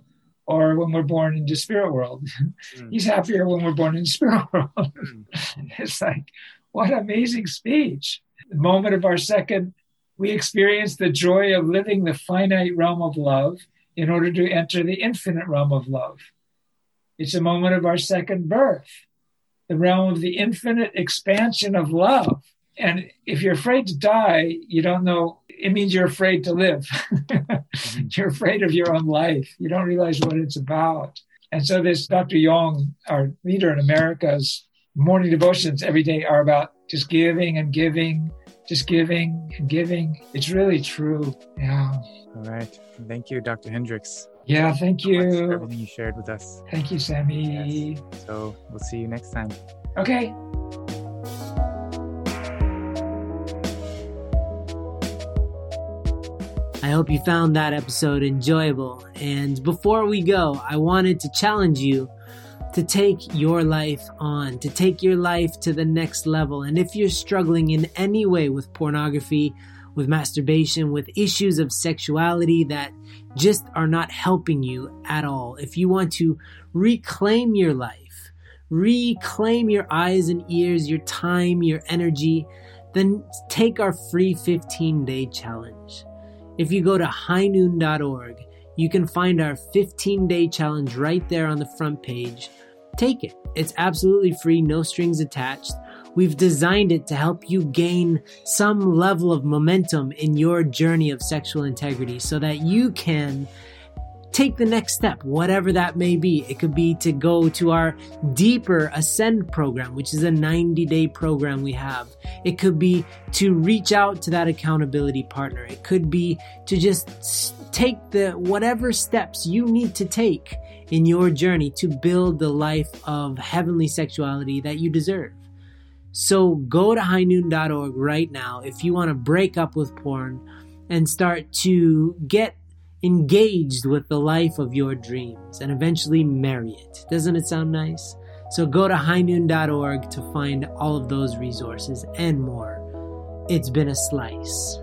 [0.46, 2.28] or when we're born into spirit world?
[2.76, 2.92] Mm.
[2.92, 4.70] He's happier when we're born in spirit world.
[4.78, 5.26] Mm.
[5.78, 6.26] it's like,
[6.72, 8.22] what amazing speech.
[8.50, 9.74] The moment of our second,
[10.18, 13.60] we experience the joy of living the finite realm of love
[13.96, 16.20] in order to enter the infinite realm of love.
[17.18, 18.90] It's a moment of our second birth,
[19.70, 22.44] the realm of the infinite expansion of love.
[22.78, 26.86] And if you're afraid to die, you don't know, it means you're afraid to live.
[26.86, 28.08] mm-hmm.
[28.16, 29.50] You're afraid of your own life.
[29.58, 31.20] You don't realize what it's about.
[31.52, 32.38] And so, this Dr.
[32.38, 38.32] Yong, our leader in America's morning devotions every day are about just giving and giving,
[38.68, 40.22] just giving and giving.
[40.34, 41.34] It's really true.
[41.58, 41.94] Yeah.
[42.36, 42.80] All right.
[43.08, 43.72] Thank you, Dr.
[43.72, 44.28] Hendricks.
[44.46, 45.22] Yeah, thank you.
[45.22, 46.62] for everything you shared with us.
[46.70, 47.94] Thank you, Sammy.
[47.94, 48.26] Yes.
[48.26, 49.50] So we'll see you next time.
[49.98, 50.34] Okay.
[56.84, 59.08] I hope you found that episode enjoyable.
[59.16, 62.12] And before we go, I wanted to challenge you
[62.74, 66.64] to take your life on, to take your life to the next level.
[66.64, 69.54] And if you're struggling in any way with pornography,
[69.96, 72.92] with masturbation, with issues of sexuality that
[73.38, 76.38] just are not helping you at all, if you want to
[76.74, 78.34] reclaim your life,
[78.70, 82.46] reclaim your eyes and ears, your time, your energy,
[82.94, 86.04] then take our free 15 day challenge.
[86.58, 88.38] If you go to highnoon.org,
[88.76, 92.50] you can find our 15 day challenge right there on the front page.
[92.98, 93.34] Take it.
[93.56, 95.74] It's absolutely free, no strings attached.
[96.16, 101.22] We've designed it to help you gain some level of momentum in your journey of
[101.24, 103.48] sexual integrity so that you can
[104.34, 106.44] take the next step, whatever that may be.
[106.50, 107.96] It could be to go to our
[108.34, 112.10] deeper ascend program, which is a 90 day program we have.
[112.44, 115.64] It could be to reach out to that accountability partner.
[115.64, 120.56] It could be to just take the whatever steps you need to take
[120.90, 125.32] in your journey to build the life of heavenly sexuality that you deserve.
[126.12, 130.40] So go to highnoon.org right now if you want to break up with porn
[130.90, 132.56] and start to get
[133.04, 137.06] engaged with the life of your dreams and eventually marry it.
[137.12, 138.16] Doesn't it sound nice?
[138.52, 143.46] So go to highnoon.org to find all of those resources and more.
[143.50, 144.78] It's been a slice.